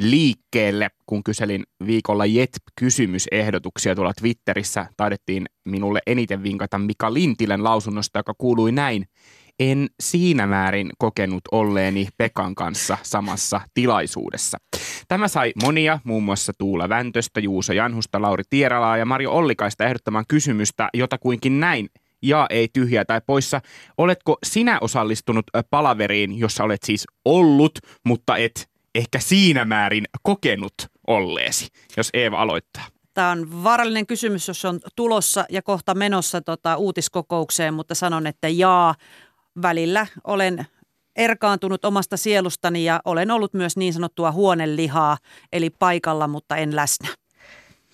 liikkeelle. 0.00 0.88
Kun 1.06 1.24
kyselin 1.24 1.64
viikolla 1.86 2.26
JET-kysymysehdotuksia 2.26 3.94
tuolla 3.94 4.12
Twitterissä, 4.20 4.86
taidettiin 4.96 5.46
minulle 5.64 6.00
eniten 6.06 6.42
vinkata 6.42 6.78
Mika 6.78 7.14
Lintilän 7.14 7.64
lausunnosta, 7.64 8.18
joka 8.18 8.34
kuului 8.38 8.72
näin. 8.72 9.08
En 9.60 9.88
siinä 10.00 10.46
määrin 10.46 10.90
kokenut 10.98 11.42
olleeni 11.52 12.08
Pekan 12.18 12.54
kanssa 12.54 12.98
samassa 13.02 13.60
tilaisuudessa. 13.74 14.58
Tämä 15.08 15.28
sai 15.28 15.52
monia, 15.62 15.98
muun 16.04 16.22
muassa 16.22 16.52
Tuula 16.58 16.88
Väntöstä, 16.88 17.40
Juuso 17.40 17.72
Janhusta, 17.72 18.22
Lauri 18.22 18.42
Tieralaa 18.50 18.96
ja 18.96 19.04
Mario 19.04 19.32
Ollikaista 19.32 19.84
ehdottamaan 19.84 20.24
kysymystä 20.28 20.88
jotakuinkin 20.94 21.60
näin– 21.60 21.88
ja 22.22 22.46
ei 22.50 22.68
tyhjää 22.72 23.04
tai 23.04 23.20
poissa. 23.26 23.60
Oletko 23.98 24.38
sinä 24.46 24.78
osallistunut 24.80 25.46
palaveriin, 25.70 26.38
jossa 26.38 26.64
olet 26.64 26.82
siis 26.82 27.06
ollut, 27.24 27.78
mutta 28.04 28.36
et 28.36 28.68
ehkä 28.94 29.18
siinä 29.18 29.64
määrin 29.64 30.04
kokenut 30.22 30.74
olleesi, 31.06 31.68
jos 31.96 32.10
Eeva 32.14 32.42
aloittaa? 32.42 32.84
Tämä 33.14 33.30
on 33.30 33.64
vaarallinen 33.64 34.06
kysymys, 34.06 34.48
jos 34.48 34.64
on 34.64 34.80
tulossa 34.96 35.44
ja 35.50 35.62
kohta 35.62 35.94
menossa 35.94 36.40
tota, 36.40 36.76
uutiskokoukseen, 36.76 37.74
mutta 37.74 37.94
sanon, 37.94 38.26
että 38.26 38.48
jaa, 38.48 38.94
välillä 39.62 40.06
olen 40.24 40.66
erkaantunut 41.16 41.84
omasta 41.84 42.16
sielustani 42.16 42.84
ja 42.84 43.00
olen 43.04 43.30
ollut 43.30 43.54
myös 43.54 43.76
niin 43.76 43.92
sanottua 43.92 44.32
huonelihaa, 44.32 45.16
eli 45.52 45.70
paikalla, 45.70 46.28
mutta 46.28 46.56
en 46.56 46.76
läsnä. 46.76 47.08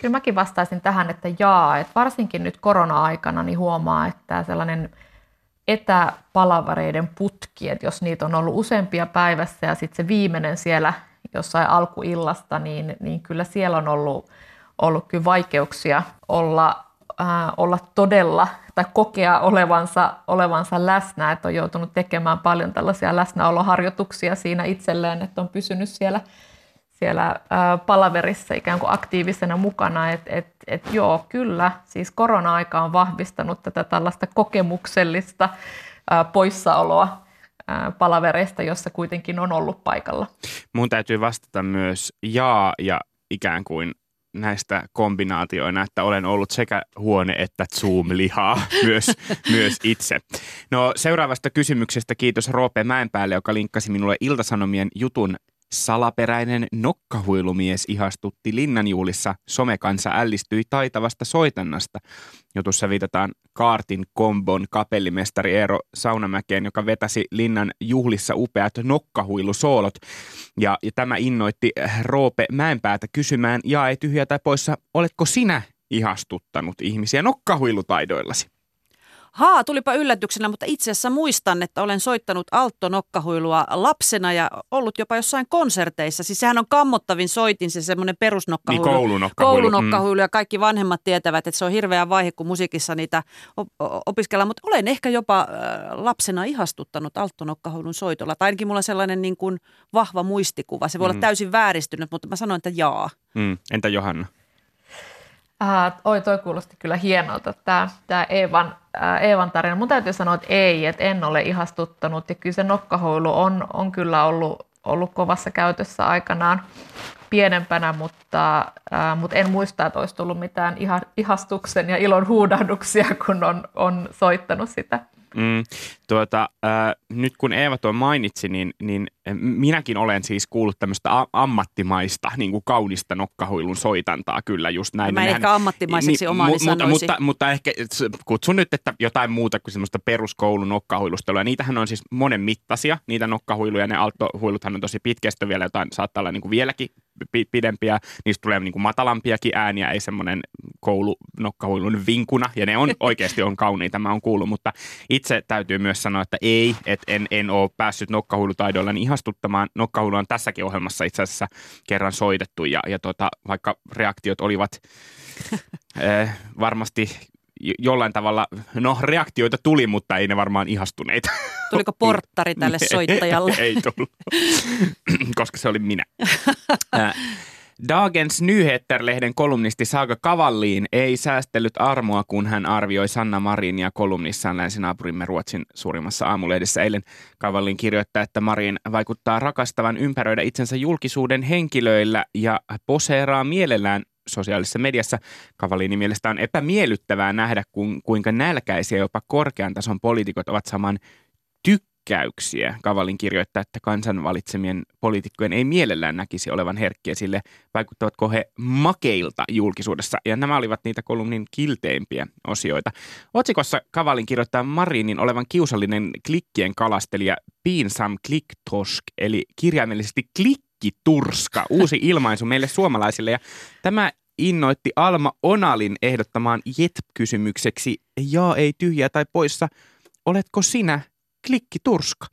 Kyllä 0.03 0.12
mäkin 0.12 0.35
vastaisin 0.35 0.81
tähän, 0.81 1.11
että 1.11 1.29
jaa, 1.38 1.79
että 1.79 1.93
varsinkin 1.95 2.45
nyt 2.45 2.57
korona-aikana 2.61 3.43
niin 3.43 3.59
huomaa, 3.59 4.07
että 4.07 4.43
sellainen 4.43 4.91
etäpalavareiden 5.69 7.11
putki, 7.15 7.69
että 7.69 7.87
jos 7.87 8.03
niitä 8.03 8.25
on 8.27 8.35
ollut 8.35 8.55
useampia 8.57 9.07
päivässä 9.07 9.67
ja 9.67 9.75
sitten 9.75 9.97
se 9.97 10.09
viimeinen 10.09 10.57
siellä 10.57 10.93
jossain 11.35 11.69
alkuillasta, 11.69 12.59
niin, 12.59 12.97
niin 13.01 13.21
kyllä 13.21 13.45
siellä 13.45 13.77
on 13.77 13.88
ollut, 13.88 14.31
ollut 14.83 15.09
kyllä 15.09 15.25
vaikeuksia 15.25 16.03
olla, 16.29 16.85
äh, 17.21 17.27
olla 17.57 17.79
todella 17.95 18.49
tai 18.75 18.85
kokea 18.93 19.41
olevansa, 19.41 20.15
olevansa 20.27 20.87
läsnä, 20.87 21.33
että 21.33 21.49
on 21.49 21.55
joutunut 21.55 21.93
tekemään 21.95 22.38
paljon 22.38 22.73
tällaisia 22.73 23.17
läsnäoloharjoituksia 23.17 24.35
siinä 24.35 24.65
itselleen, 24.65 25.23
että 25.23 25.41
on 25.41 25.49
pysynyt 25.49 25.88
siellä 25.88 26.21
siellä 27.03 27.37
palaverissa 27.87 28.55
ikään 28.55 28.79
kuin 28.79 28.93
aktiivisena 28.93 29.57
mukana, 29.57 30.11
että 30.11 30.31
et, 30.37 30.47
et 30.67 30.93
joo, 30.93 31.27
kyllä, 31.29 31.73
siis 31.85 32.11
korona-aika 32.11 32.81
on 32.81 32.93
vahvistanut 32.93 33.62
tätä 33.62 33.85
tällaista 33.85 34.27
kokemuksellista 34.27 35.49
poissaoloa 36.33 37.23
palavereista, 37.99 38.62
jossa 38.62 38.91
kuitenkin 38.91 39.38
on 39.38 39.53
ollut 39.53 39.85
paikalla. 39.85 40.27
Mun 40.75 40.88
täytyy 40.88 41.21
vastata 41.21 41.62
myös 41.62 42.12
jaa 42.23 42.73
ja 42.79 43.01
ikään 43.31 43.65
kuin 43.65 43.93
näistä 44.35 44.85
kombinaatioina, 44.93 45.83
että 45.83 46.05
olen 46.05 46.25
ollut 46.25 46.51
sekä 46.51 46.83
huone- 46.99 47.43
että 47.43 47.65
Zoom-lihaa 47.75 48.61
myös, 48.87 49.11
myös 49.51 49.77
itse. 49.85 50.19
No 50.71 50.93
seuraavasta 50.97 51.51
kysymyksestä 51.51 52.15
kiitos 52.15 52.49
Roope 52.49 52.85
Mäenpäälle, 52.85 53.35
joka 53.35 53.55
linkkasi 53.55 53.91
minulle 53.91 54.17
Iltasanomien 54.21 54.88
jutun 54.95 55.37
Salaperäinen 55.72 56.66
nokkahuilumies 56.72 57.85
ihastutti 57.88 58.54
linnanjuulissa. 58.54 59.35
Somekansa 59.50 60.11
ällistyi 60.14 60.62
taitavasta 60.70 61.24
soitannasta. 61.24 61.98
Jutussa 62.54 62.88
viitataan 62.88 63.32
Kaartin 63.52 64.04
kombon 64.12 64.64
kapellimestari 64.70 65.54
Eero 65.54 65.78
Saunamäkeen, 65.94 66.64
joka 66.64 66.87
vetäsi 66.87 67.24
linnan 67.30 67.70
juhlissa 67.80 68.35
upeat 68.37 68.72
nokkahuilusoolot. 68.82 69.94
Ja, 70.61 70.78
ja 70.82 70.90
tämä 70.94 71.16
innoitti 71.16 71.70
Roope 72.02 72.46
Mäenpäätä 72.52 73.06
kysymään, 73.12 73.61
ja 73.64 73.88
ei 73.88 73.96
tyhjä 73.96 74.26
tai 74.26 74.38
poissa, 74.44 74.76
oletko 74.94 75.24
sinä 75.24 75.62
ihastuttanut 75.90 76.74
ihmisiä 76.82 77.22
nokkahuilutaidoillasi? 77.22 78.46
Haa, 79.33 79.64
tulipa 79.64 79.95
yllätyksenä, 79.95 80.49
mutta 80.49 80.66
itse 80.68 80.90
asiassa 80.90 81.11
muistan, 81.11 81.62
että 81.62 81.83
olen 81.83 82.01
soittanut 82.01 82.47
alttonokkahuilua 82.51 83.64
lapsena 83.71 84.33
ja 84.33 84.51
ollut 84.71 84.99
jopa 84.99 85.16
jossain 85.16 85.47
konserteissa. 85.49 86.23
Siis 86.23 86.40
sehän 86.40 86.59
on 86.59 86.64
kammottavin 86.68 87.29
soitin, 87.29 87.71
se 87.71 87.83
semmoinen 87.83 88.16
perusnokkahuilu. 88.21 88.85
Niin 88.85 88.95
koulunokkahuilu. 88.95 89.62
Koulunokkahuilu 89.62 90.21
ja 90.21 90.29
kaikki 90.29 90.61
vanhemmat 90.61 91.01
tietävät, 91.05 91.47
että 91.47 91.59
se 91.59 91.64
on 91.64 91.71
hirveä 91.71 92.09
vaihe, 92.09 92.33
kun 92.33 92.47
musiikissa 92.47 92.95
niitä 92.95 93.23
opiskellaan. 94.07 94.49
Mutta 94.49 94.62
olen 94.66 94.88
ehkä 94.88 95.09
jopa 95.09 95.49
lapsena 95.90 96.45
ihastuttanut 96.45 97.16
alttonokkahuilun 97.16 97.95
soitolla. 97.95 98.35
Tai 98.35 98.47
ainakin 98.47 98.66
mulla 98.66 98.79
on 98.79 98.83
sellainen 98.83 99.23
niin 99.23 99.37
kuin 99.37 99.59
vahva 99.92 100.23
muistikuva. 100.23 100.88
Se 100.88 100.99
voi 100.99 101.09
mm. 101.09 101.11
olla 101.11 101.21
täysin 101.21 101.53
vääristynyt, 101.53 102.11
mutta 102.11 102.29
mä 102.29 102.37
sanoin, 102.37 102.57
että 102.57 102.71
jaa. 102.75 103.11
Mm. 103.35 103.59
Entä 103.71 103.88
Johanna? 103.88 104.27
Äh, 105.62 105.92
oi, 106.05 106.20
toi 106.20 106.38
kuulosti 106.38 106.77
kyllä 106.79 106.96
hienolta, 106.96 107.53
tämä, 107.53 107.88
tämä 108.07 108.27
Eevan, 108.29 108.77
äh, 109.03 109.22
Eevan 109.22 109.51
tarina. 109.51 109.77
Mun 109.77 109.88
täytyy 109.88 110.12
sanoa, 110.12 110.35
että 110.35 110.46
ei, 110.51 110.87
että 110.87 111.05
en 111.05 111.25
ole 111.25 111.40
ihastuttanut. 111.42 112.29
Ja 112.29 112.35
kyllä 112.35 112.55
se 112.55 112.62
nokkahoilu 112.62 113.40
on, 113.40 113.66
on 113.72 113.92
kyllä 113.92 114.25
ollut, 114.25 114.66
ollut 114.85 115.14
kovassa 115.14 115.51
käytössä 115.51 116.07
aikanaan 116.07 116.62
pienempänä, 117.31 117.92
mutta, 117.92 118.59
äh, 118.92 119.18
mutta 119.18 119.37
en 119.37 119.51
muista, 119.51 119.87
että 119.87 119.98
olisi 119.98 120.14
tullut 120.14 120.38
mitään 120.38 120.79
iha, 120.79 121.01
ihastuksen 121.16 121.90
ja 121.90 121.96
ilon 121.96 122.29
huudahduksia, 122.29 123.07
kun 123.27 123.44
on, 123.44 123.64
on 123.75 124.09
soittanut 124.11 124.68
sitä. 124.68 125.01
Mm, 125.35 125.64
tuota, 126.09 126.49
äh, 126.64 126.95
nyt 127.09 127.37
kun 127.37 127.53
Eeva 127.53 127.79
tuon 127.79 127.95
mainitsi, 127.95 128.49
niin, 128.49 128.75
niin 128.83 129.07
minäkin 129.35 129.97
olen 129.97 130.25
siis 130.25 130.47
kuullut 130.47 130.79
tämmöistä 130.79 131.27
ammattimaista, 131.33 132.31
niin 132.37 132.51
kuin 132.51 132.62
kaunista 132.64 133.14
nokkahuilun 133.14 133.77
soitantaa 133.77 134.42
kyllä 134.45 134.71
just 134.71 134.95
näin. 134.95 135.14
Mä 135.14 135.21
en 135.21 135.25
Nehän, 135.25 135.37
ehkä 135.37 135.55
ammattimaiseksi 135.55 136.25
niin, 136.25 136.31
omaani 136.31 136.55
mu- 136.55 136.68
mutta, 136.68 136.87
mutta, 136.87 137.16
mutta 137.21 137.51
ehkä 137.51 137.73
kutsun 138.25 138.57
nyt, 138.57 138.75
että 138.75 138.95
jotain 139.01 139.31
muuta 139.31 139.61
kuin 139.61 139.73
semmoista 139.73 139.99
peruskoulun 139.99 140.68
nokkahuilustelua. 140.68 141.45
Niitähän 141.45 141.79
on 141.79 141.88
siis 141.88 142.03
monen 142.11 142.40
mittaisia, 142.40 142.99
niitä 143.07 143.27
nokkahuiluja, 143.27 143.87
ne 143.87 143.97
alttohuiluthan 143.97 144.75
on 144.75 144.81
tosi 144.81 144.99
pitkästä 145.03 145.49
vielä 145.49 145.64
jotain, 145.64 145.88
saattaa 145.92 146.21
olla 146.21 146.33
niin 146.33 146.40
kuin 146.40 146.51
vieläkin 146.51 146.88
pidempiä, 147.51 147.98
niistä 148.25 148.42
tulee 148.42 148.61
niin 148.61 148.72
kuin 148.72 148.83
matalampiakin 148.83 149.53
ääniä, 149.55 149.90
ei 149.90 150.01
semmoinen 150.01 150.40
koulunokkahuilun 150.81 152.07
vinkuna, 152.07 152.51
ja 152.57 152.66
ne 152.66 152.77
on 152.77 152.90
oikeasti 153.01 153.42
on 153.42 153.57
kauniita, 153.57 153.98
mä 153.98 154.11
oon 154.11 154.20
kuullut, 154.20 154.48
mutta 154.48 154.72
itse 155.11 155.42
täytyy 155.48 155.79
myös 155.79 156.03
sanoa, 156.03 156.22
että 156.22 156.37
ei, 156.40 156.77
että 156.87 157.12
en, 157.12 157.27
en 157.31 157.51
ole 157.51 157.70
päässyt 157.77 158.11
nokkahuilutaidoilla 158.11 158.92
niin 158.92 159.03
ihastuttamaan. 159.03 159.68
Nokkahuilu 159.75 160.16
on 160.16 160.27
tässäkin 160.29 160.64
ohjelmassa 160.64 161.05
itse 161.05 161.22
asiassa 161.22 161.46
kerran 161.88 162.12
soitettu, 162.12 162.64
ja, 162.64 162.81
ja 162.88 162.98
tota, 162.98 163.29
vaikka 163.48 163.77
reaktiot 163.92 164.40
olivat 164.40 164.83
äh, 166.03 166.38
varmasti 166.61 167.32
jollain 167.79 168.12
tavalla, 168.12 168.46
no 168.75 168.98
reaktioita 169.01 169.57
tuli, 169.63 169.87
mutta 169.87 170.17
ei 170.17 170.29
ne 170.29 170.37
varmaan 170.37 170.69
ihastuneita. 170.69 171.31
Tuliko 171.71 171.92
porttari 171.98 172.54
tälle 172.54 172.79
soittajalle? 172.92 173.54
ei, 173.58 173.65
ei 173.65 173.75
tullut, 173.75 174.10
koska 175.40 175.58
se 175.58 175.69
oli 175.69 175.79
minä. 175.79 176.04
Dagens 177.88 178.42
Nyheter-lehden 178.42 179.35
kolumnisti 179.35 179.85
Saaga 179.85 180.17
Kavalliin 180.23 180.87
ei 180.92 181.17
säästellyt 181.17 181.73
armoa, 181.79 182.25
kun 182.29 182.46
hän 182.46 182.67
arvioi 182.67 183.08
Sanna 183.08 183.40
Marinia 183.40 183.90
kolumnissaan 183.94 184.56
länsinaapurimme 184.56 185.25
Ruotsin 185.25 185.63
suurimmassa 185.75 186.27
aamulehdessä 186.27 186.83
eilen. 186.83 187.02
Kavallin 187.38 187.77
kirjoittaa, 187.77 188.23
että 188.23 188.40
Marin 188.40 188.79
vaikuttaa 188.92 189.38
rakastavan 189.38 189.96
ympäröidä 189.96 190.42
itsensä 190.42 190.77
julkisuuden 190.77 191.42
henkilöillä 191.42 192.25
ja 192.35 192.60
poseeraa 192.87 193.44
mielellään 193.44 194.02
sosiaalisessa 194.29 194.79
mediassa. 194.79 195.18
Kavallini 195.56 195.96
mielestä 195.96 196.31
on 196.31 196.38
epämiellyttävää 196.38 197.33
nähdä, 197.33 197.62
kuinka 198.04 198.33
nälkäisiä 198.33 198.98
jopa 198.98 199.20
korkean 199.27 199.75
tason 199.75 200.00
poliitikot 200.00 200.48
ovat 200.48 200.66
saman 200.66 200.98
tykkäyksiä. 201.64 202.79
Kavalin 202.83 203.18
kirjoittaa, 203.18 203.60
että 203.60 203.79
kansan 203.83 204.23
valitsemien 204.23 204.83
poliitikkojen 205.00 205.52
ei 205.52 205.64
mielellään 205.64 206.16
näkisi 206.16 206.50
olevan 206.50 206.77
herkkiä 206.77 207.14
sille, 207.14 207.40
vaikuttavatko 207.75 208.29
he 208.29 208.44
makeilta 208.58 209.44
julkisuudessa. 209.50 210.18
Ja 210.27 210.37
nämä 210.37 210.56
olivat 210.56 210.81
niitä 210.85 211.02
kolumnin 211.02 211.44
kilteimpiä 211.50 212.27
osioita. 212.48 212.90
Otsikossa 213.35 213.81
Kavalin 213.90 214.27
kirjoittaa 214.27 214.62
Marinin 214.62 215.20
olevan 215.20 215.44
kiusallinen 215.48 216.10
klikkien 216.27 216.75
kalastelija 216.77 217.37
Piinsam 217.62 218.16
Kliktosk, 218.27 219.02
eli 219.18 219.44
kirjaimellisesti 219.56 220.23
klikkiturska, 220.83 221.64
uusi 221.70 221.98
ilmaisu 222.02 222.44
meille 222.44 222.68
suomalaisille. 222.68 223.30
Ja 223.30 223.38
tämä 223.83 224.12
innoitti 224.38 224.90
Alma 224.96 225.33
Onalin 225.42 225.96
ehdottamaan 226.02 226.60
JET-kysymykseksi 226.78 227.96
ja 228.20 228.54
ei 228.56 228.72
tyhjää 228.78 229.08
tai 229.08 229.24
poissa. 229.33 229.68
Oletko 230.26 230.62
sinä 230.62 231.00
klikkiturska? 231.46 232.26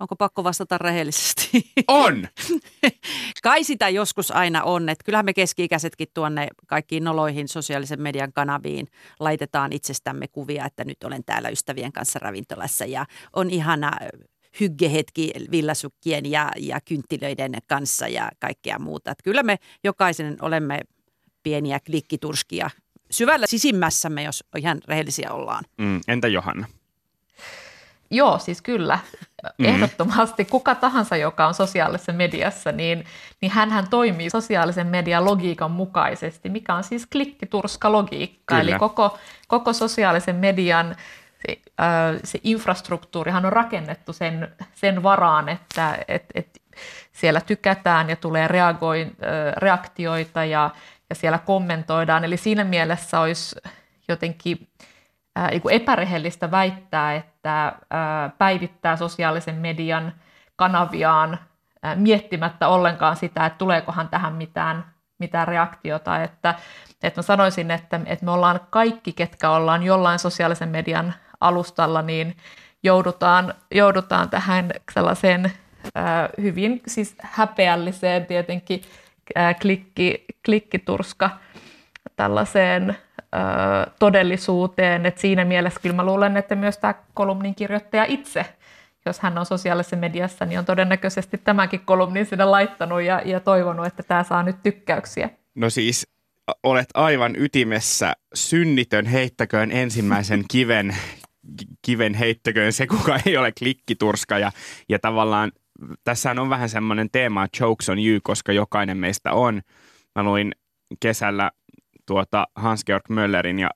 Onko 0.00 0.16
pakko 0.16 0.44
vastata 0.44 0.78
rehellisesti? 0.78 1.72
On! 1.88 2.28
Kai 3.42 3.64
sitä 3.64 3.88
joskus 3.88 4.30
aina 4.30 4.62
on. 4.62 4.88
Että 4.88 5.04
kyllähän 5.04 5.24
me 5.24 5.32
keski-ikäisetkin 5.32 6.08
tuonne 6.14 6.48
kaikkiin 6.66 7.04
noloihin 7.04 7.48
sosiaalisen 7.48 8.02
median 8.02 8.32
kanaviin 8.32 8.86
laitetaan 9.20 9.72
itsestämme 9.72 10.28
kuvia, 10.28 10.66
että 10.66 10.84
nyt 10.84 11.04
olen 11.04 11.24
täällä 11.24 11.48
ystävien 11.48 11.92
kanssa 11.92 12.18
ravintolassa 12.18 12.84
ja 12.84 13.06
on 13.32 13.50
ihana 13.50 13.92
hyggehetki 14.60 15.32
villasukkien 15.50 16.30
ja, 16.30 16.50
ja 16.56 16.80
kynttilöiden 16.80 17.52
kanssa 17.66 18.08
ja 18.08 18.30
kaikkea 18.38 18.78
muuta. 18.78 19.10
Että 19.10 19.24
kyllä 19.24 19.42
me 19.42 19.58
jokaisen 19.84 20.36
olemme 20.40 20.80
pieniä 21.42 21.80
klikkiturskia 21.86 22.70
syvällä 23.10 23.46
sisimmässämme, 23.46 24.22
jos 24.22 24.44
ihan 24.56 24.80
rehellisiä 24.88 25.32
ollaan. 25.32 25.64
Mm, 25.78 26.00
entä 26.08 26.28
Johanna? 26.28 26.66
Joo, 28.10 28.38
siis 28.38 28.62
kyllä. 28.62 28.98
Mm. 29.58 29.64
Ehdottomasti 29.64 30.44
kuka 30.44 30.74
tahansa, 30.74 31.16
joka 31.16 31.46
on 31.46 31.54
sosiaalisessa 31.54 32.12
mediassa, 32.12 32.72
niin, 32.72 33.04
niin 33.40 33.52
hän 33.52 33.86
toimii 33.90 34.30
sosiaalisen 34.30 34.86
median 34.86 35.24
logiikan 35.24 35.70
mukaisesti, 35.70 36.48
mikä 36.48 36.74
on 36.74 36.84
siis 36.84 37.06
klikkiturska 37.06 37.92
logiikka. 37.92 38.54
Kyllä. 38.54 38.62
Eli 38.62 38.78
koko, 38.78 39.18
koko 39.48 39.72
sosiaalisen 39.72 40.36
median 40.36 40.96
se, 41.46 41.58
äh, 41.80 42.20
se 42.24 42.40
infrastruktuurihan 42.44 43.46
on 43.46 43.52
rakennettu 43.52 44.12
sen, 44.12 44.54
sen 44.74 45.02
varaan, 45.02 45.48
että 45.48 45.98
et, 46.08 46.24
et 46.34 46.62
siellä 47.12 47.40
tykätään 47.40 48.10
ja 48.10 48.16
tulee 48.16 48.48
reagoi, 48.48 49.02
äh, 49.02 49.08
reaktioita 49.56 50.44
ja, 50.44 50.70
ja 51.10 51.14
siellä 51.14 51.38
kommentoidaan. 51.38 52.24
Eli 52.24 52.36
siinä 52.36 52.64
mielessä 52.64 53.20
olisi 53.20 53.56
jotenkin 54.08 54.68
äh, 55.38 55.48
epärehellistä 55.70 56.50
väittää, 56.50 57.14
että 57.14 57.66
äh, 57.66 58.32
päivittää 58.38 58.96
sosiaalisen 58.96 59.54
median 59.54 60.12
kanaviaan 60.56 61.38
äh, 61.84 61.96
miettimättä 61.96 62.68
ollenkaan 62.68 63.16
sitä, 63.16 63.46
että 63.46 63.58
tuleekohan 63.58 64.08
tähän 64.08 64.32
mitään, 64.32 64.84
mitään 65.18 65.48
reaktiota. 65.48 66.22
Että, 66.22 66.54
että 67.02 67.18
mä 67.18 67.22
sanoisin, 67.22 67.70
että, 67.70 68.00
että 68.06 68.24
me 68.24 68.30
ollaan 68.30 68.60
kaikki, 68.70 69.12
ketkä 69.12 69.50
ollaan 69.50 69.82
jollain 69.82 70.18
sosiaalisen 70.18 70.68
median 70.68 71.14
alustalla, 71.42 72.02
niin 72.02 72.36
joudutaan, 72.82 73.54
joudutaan 73.74 74.30
tähän 74.30 74.70
sellaiseen 74.94 75.44
äh, 75.44 76.28
hyvin 76.40 76.80
siis 76.86 77.14
häpeälliseen 77.18 78.26
tietenkin 78.26 78.82
klikki, 79.60 80.24
klikkiturska 80.44 81.30
tällaiseen 82.16 82.96
todellisuuteen. 83.98 85.06
Et 85.06 85.18
siinä 85.18 85.44
mielessä 85.44 85.80
kyllä 85.80 85.96
mä 85.96 86.04
luulen, 86.04 86.36
että 86.36 86.54
myös 86.54 86.78
tämä 86.78 86.94
kolumnin 87.14 87.54
kirjoittaja 87.54 88.04
itse, 88.08 88.46
jos 89.06 89.20
hän 89.20 89.38
on 89.38 89.46
sosiaalisessa 89.46 89.96
mediassa, 89.96 90.44
niin 90.44 90.58
on 90.58 90.64
todennäköisesti 90.64 91.38
tämänkin 91.38 91.80
kolumnin 91.80 92.26
sinne 92.26 92.44
laittanut 92.44 93.02
ja, 93.02 93.22
ja 93.24 93.40
toivonut, 93.40 93.86
että 93.86 94.02
tämä 94.02 94.22
saa 94.22 94.42
nyt 94.42 94.56
tykkäyksiä. 94.62 95.30
No 95.54 95.70
siis 95.70 96.06
olet 96.62 96.88
aivan 96.94 97.36
ytimessä. 97.36 98.12
Synnitön 98.34 99.06
heittäköön 99.06 99.70
ensimmäisen 99.72 100.44
kiven 100.50 100.96
kiven 101.82 102.14
heittäköön 102.14 102.72
se, 102.72 102.86
kuka 102.96 103.18
ei 103.26 103.36
ole 103.36 103.52
klikkiturska. 103.58 104.38
Ja, 104.38 104.52
ja 104.88 104.98
tavallaan 104.98 105.52
tässä 106.04 106.30
on 106.30 106.50
vähän 106.50 106.68
semmoinen 106.68 107.10
teema, 107.10 107.48
jokes 107.60 107.88
on 107.88 107.98
you, 107.98 108.20
koska 108.22 108.52
jokainen 108.52 108.96
meistä 108.96 109.32
on. 109.32 109.62
Mä 110.14 110.22
luin 110.22 110.52
kesällä 111.00 111.50
tuota 112.06 112.46
Hans-Georg 112.56 113.08
Möllerin 113.08 113.58
ja 113.58 113.70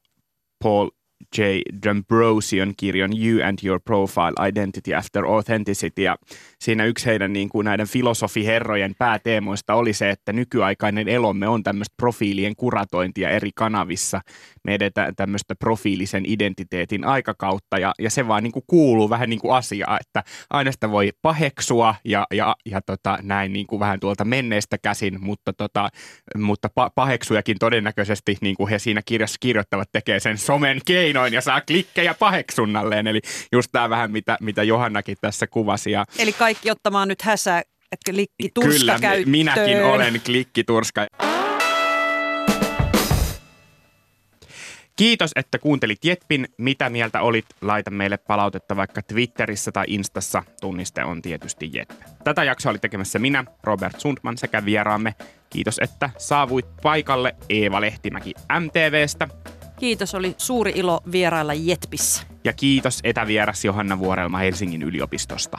Paul 0.63 0.91
J. 1.39 1.43
Dombrosian 1.89 2.75
kirjan 2.77 3.11
You 3.25 3.49
and 3.49 3.59
Your 3.65 3.81
Profile 3.85 4.49
Identity 4.49 4.95
After 4.95 5.25
Authenticity. 5.25 6.03
Ja 6.03 6.17
siinä 6.61 6.85
yksi 6.85 7.07
heidän 7.07 7.33
niin 7.33 7.49
kuin 7.49 7.65
näiden 7.65 7.89
filosofiherrojen 7.89 8.95
pääteemoista 8.99 9.75
oli 9.75 9.93
se, 9.93 10.11
että 10.11 10.33
nykyaikainen 10.33 11.09
elomme 11.09 11.49
on 11.49 11.63
tämmöistä 11.63 11.95
profiilien 11.97 12.57
kuratointia 12.57 13.31
eri 13.31 13.51
kanavissa. 13.55 14.21
Me 14.65 14.75
edetään 14.75 15.17
tämmöistä 15.17 15.55
profiilisen 15.55 16.25
identiteetin 16.27 17.05
aikakautta 17.05 17.79
ja, 17.79 17.93
ja 17.99 18.11
se 18.11 18.29
vaan 18.29 18.43
niin 18.43 18.53
kuin 18.53 18.65
kuuluu 18.67 19.11
vähän 19.11 19.31
niin 19.31 19.41
kuin 19.41 19.55
asiaa, 19.55 19.99
että 20.01 20.23
aina 20.51 20.73
sitä 20.73 20.91
voi 20.91 21.13
paheksua 21.23 21.95
ja, 22.05 22.27
ja, 22.33 22.57
ja 22.67 22.81
tota, 22.81 23.19
näin 23.23 23.53
niin 23.53 23.67
kuin 23.67 23.81
vähän 23.81 24.01
tuolta 24.01 24.25
menneestä 24.25 24.79
käsin, 24.79 25.25
mutta, 25.25 25.53
tota, 25.53 25.89
mutta 26.37 26.69
paheksujakin 26.95 27.57
todennäköisesti, 27.59 28.37
niin 28.41 28.57
kuin 28.57 28.71
he 28.71 28.79
siinä 28.79 29.03
kirjassa 29.05 29.37
kirjoittavat, 29.41 29.89
tekee 29.93 30.21
sen 30.21 30.39
somen 30.39 30.81
keinoin 31.17 31.33
ja 31.35 31.41
saa 31.41 31.61
klikkejä 31.61 32.15
paheksunnalleen. 32.15 33.07
Eli 33.07 33.21
just 33.53 33.73
tämä 33.73 33.91
vähän, 33.91 34.11
mitä, 34.11 34.37
mitä 34.41 34.63
Johannakin 34.63 35.17
tässä 35.21 35.47
kuvasi. 35.47 35.91
Ja, 35.91 36.05
Eli 36.19 36.33
kaikki 36.33 36.71
ottamaan 36.71 37.09
nyt 37.09 37.23
häsä 37.23 37.63
klikkiturska 38.11 38.79
Kyllä, 38.79 38.99
käyttöön. 39.01 39.31
minäkin 39.31 39.85
olen 39.85 40.21
klikkiturska. 40.25 41.07
Kiitos, 44.97 45.31
että 45.37 45.59
kuuntelit 45.59 46.05
Jetpin. 46.05 46.49
Mitä 46.59 46.91
mieltä 46.91 47.21
olit? 47.21 47.45
Laita 47.61 47.91
meille 47.91 48.17
palautetta 48.17 48.77
vaikka 48.77 49.03
Twitterissä 49.03 49.73
tai 49.73 49.85
Instassa. 49.89 50.43
Tunniste 50.61 51.05
on 51.05 51.23
tietysti 51.23 51.71
Jet. 51.73 51.95
Tätä 52.25 52.45
jaksoa 52.45 52.71
oli 52.71 52.79
tekemässä 52.79 53.19
minä, 53.19 53.45
Robert 53.63 54.01
Sundman 54.01 54.39
sekä 54.39 54.65
vieraamme. 54.65 55.15
Kiitos, 55.51 55.79
että 55.83 56.11
saavuit 56.19 56.67
paikalle 56.83 57.37
Eeva 57.49 57.81
Lehtimäki 57.81 58.33
MTVstä. 58.61 59.29
Kiitos, 59.79 60.15
oli 60.15 60.35
suuri 60.39 60.73
ilo 60.75 61.01
vierailla 61.13 61.55
Jetpissä. 61.55 62.23
Ja 62.45 62.53
kiitos 62.53 63.01
etävieras 63.05 63.65
Johanna 63.65 63.99
Vuorelma 63.99 64.39
Helsingin 64.39 64.83
yliopistosta. 64.83 65.59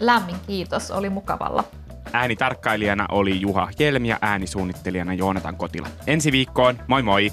Lämmin 0.00 0.36
kiitos, 0.46 0.90
oli 0.90 1.10
mukavalla. 1.10 1.64
Äänitarkkailijana 2.12 3.06
oli 3.10 3.40
Juha 3.40 3.68
Jelmi 3.78 4.08
ja 4.08 4.18
äänisuunnittelijana 4.20 5.14
Joonatan 5.14 5.56
Kotila. 5.56 5.88
Ensi 6.06 6.32
viikkoon, 6.32 6.78
moi 6.86 7.02
moi! 7.02 7.32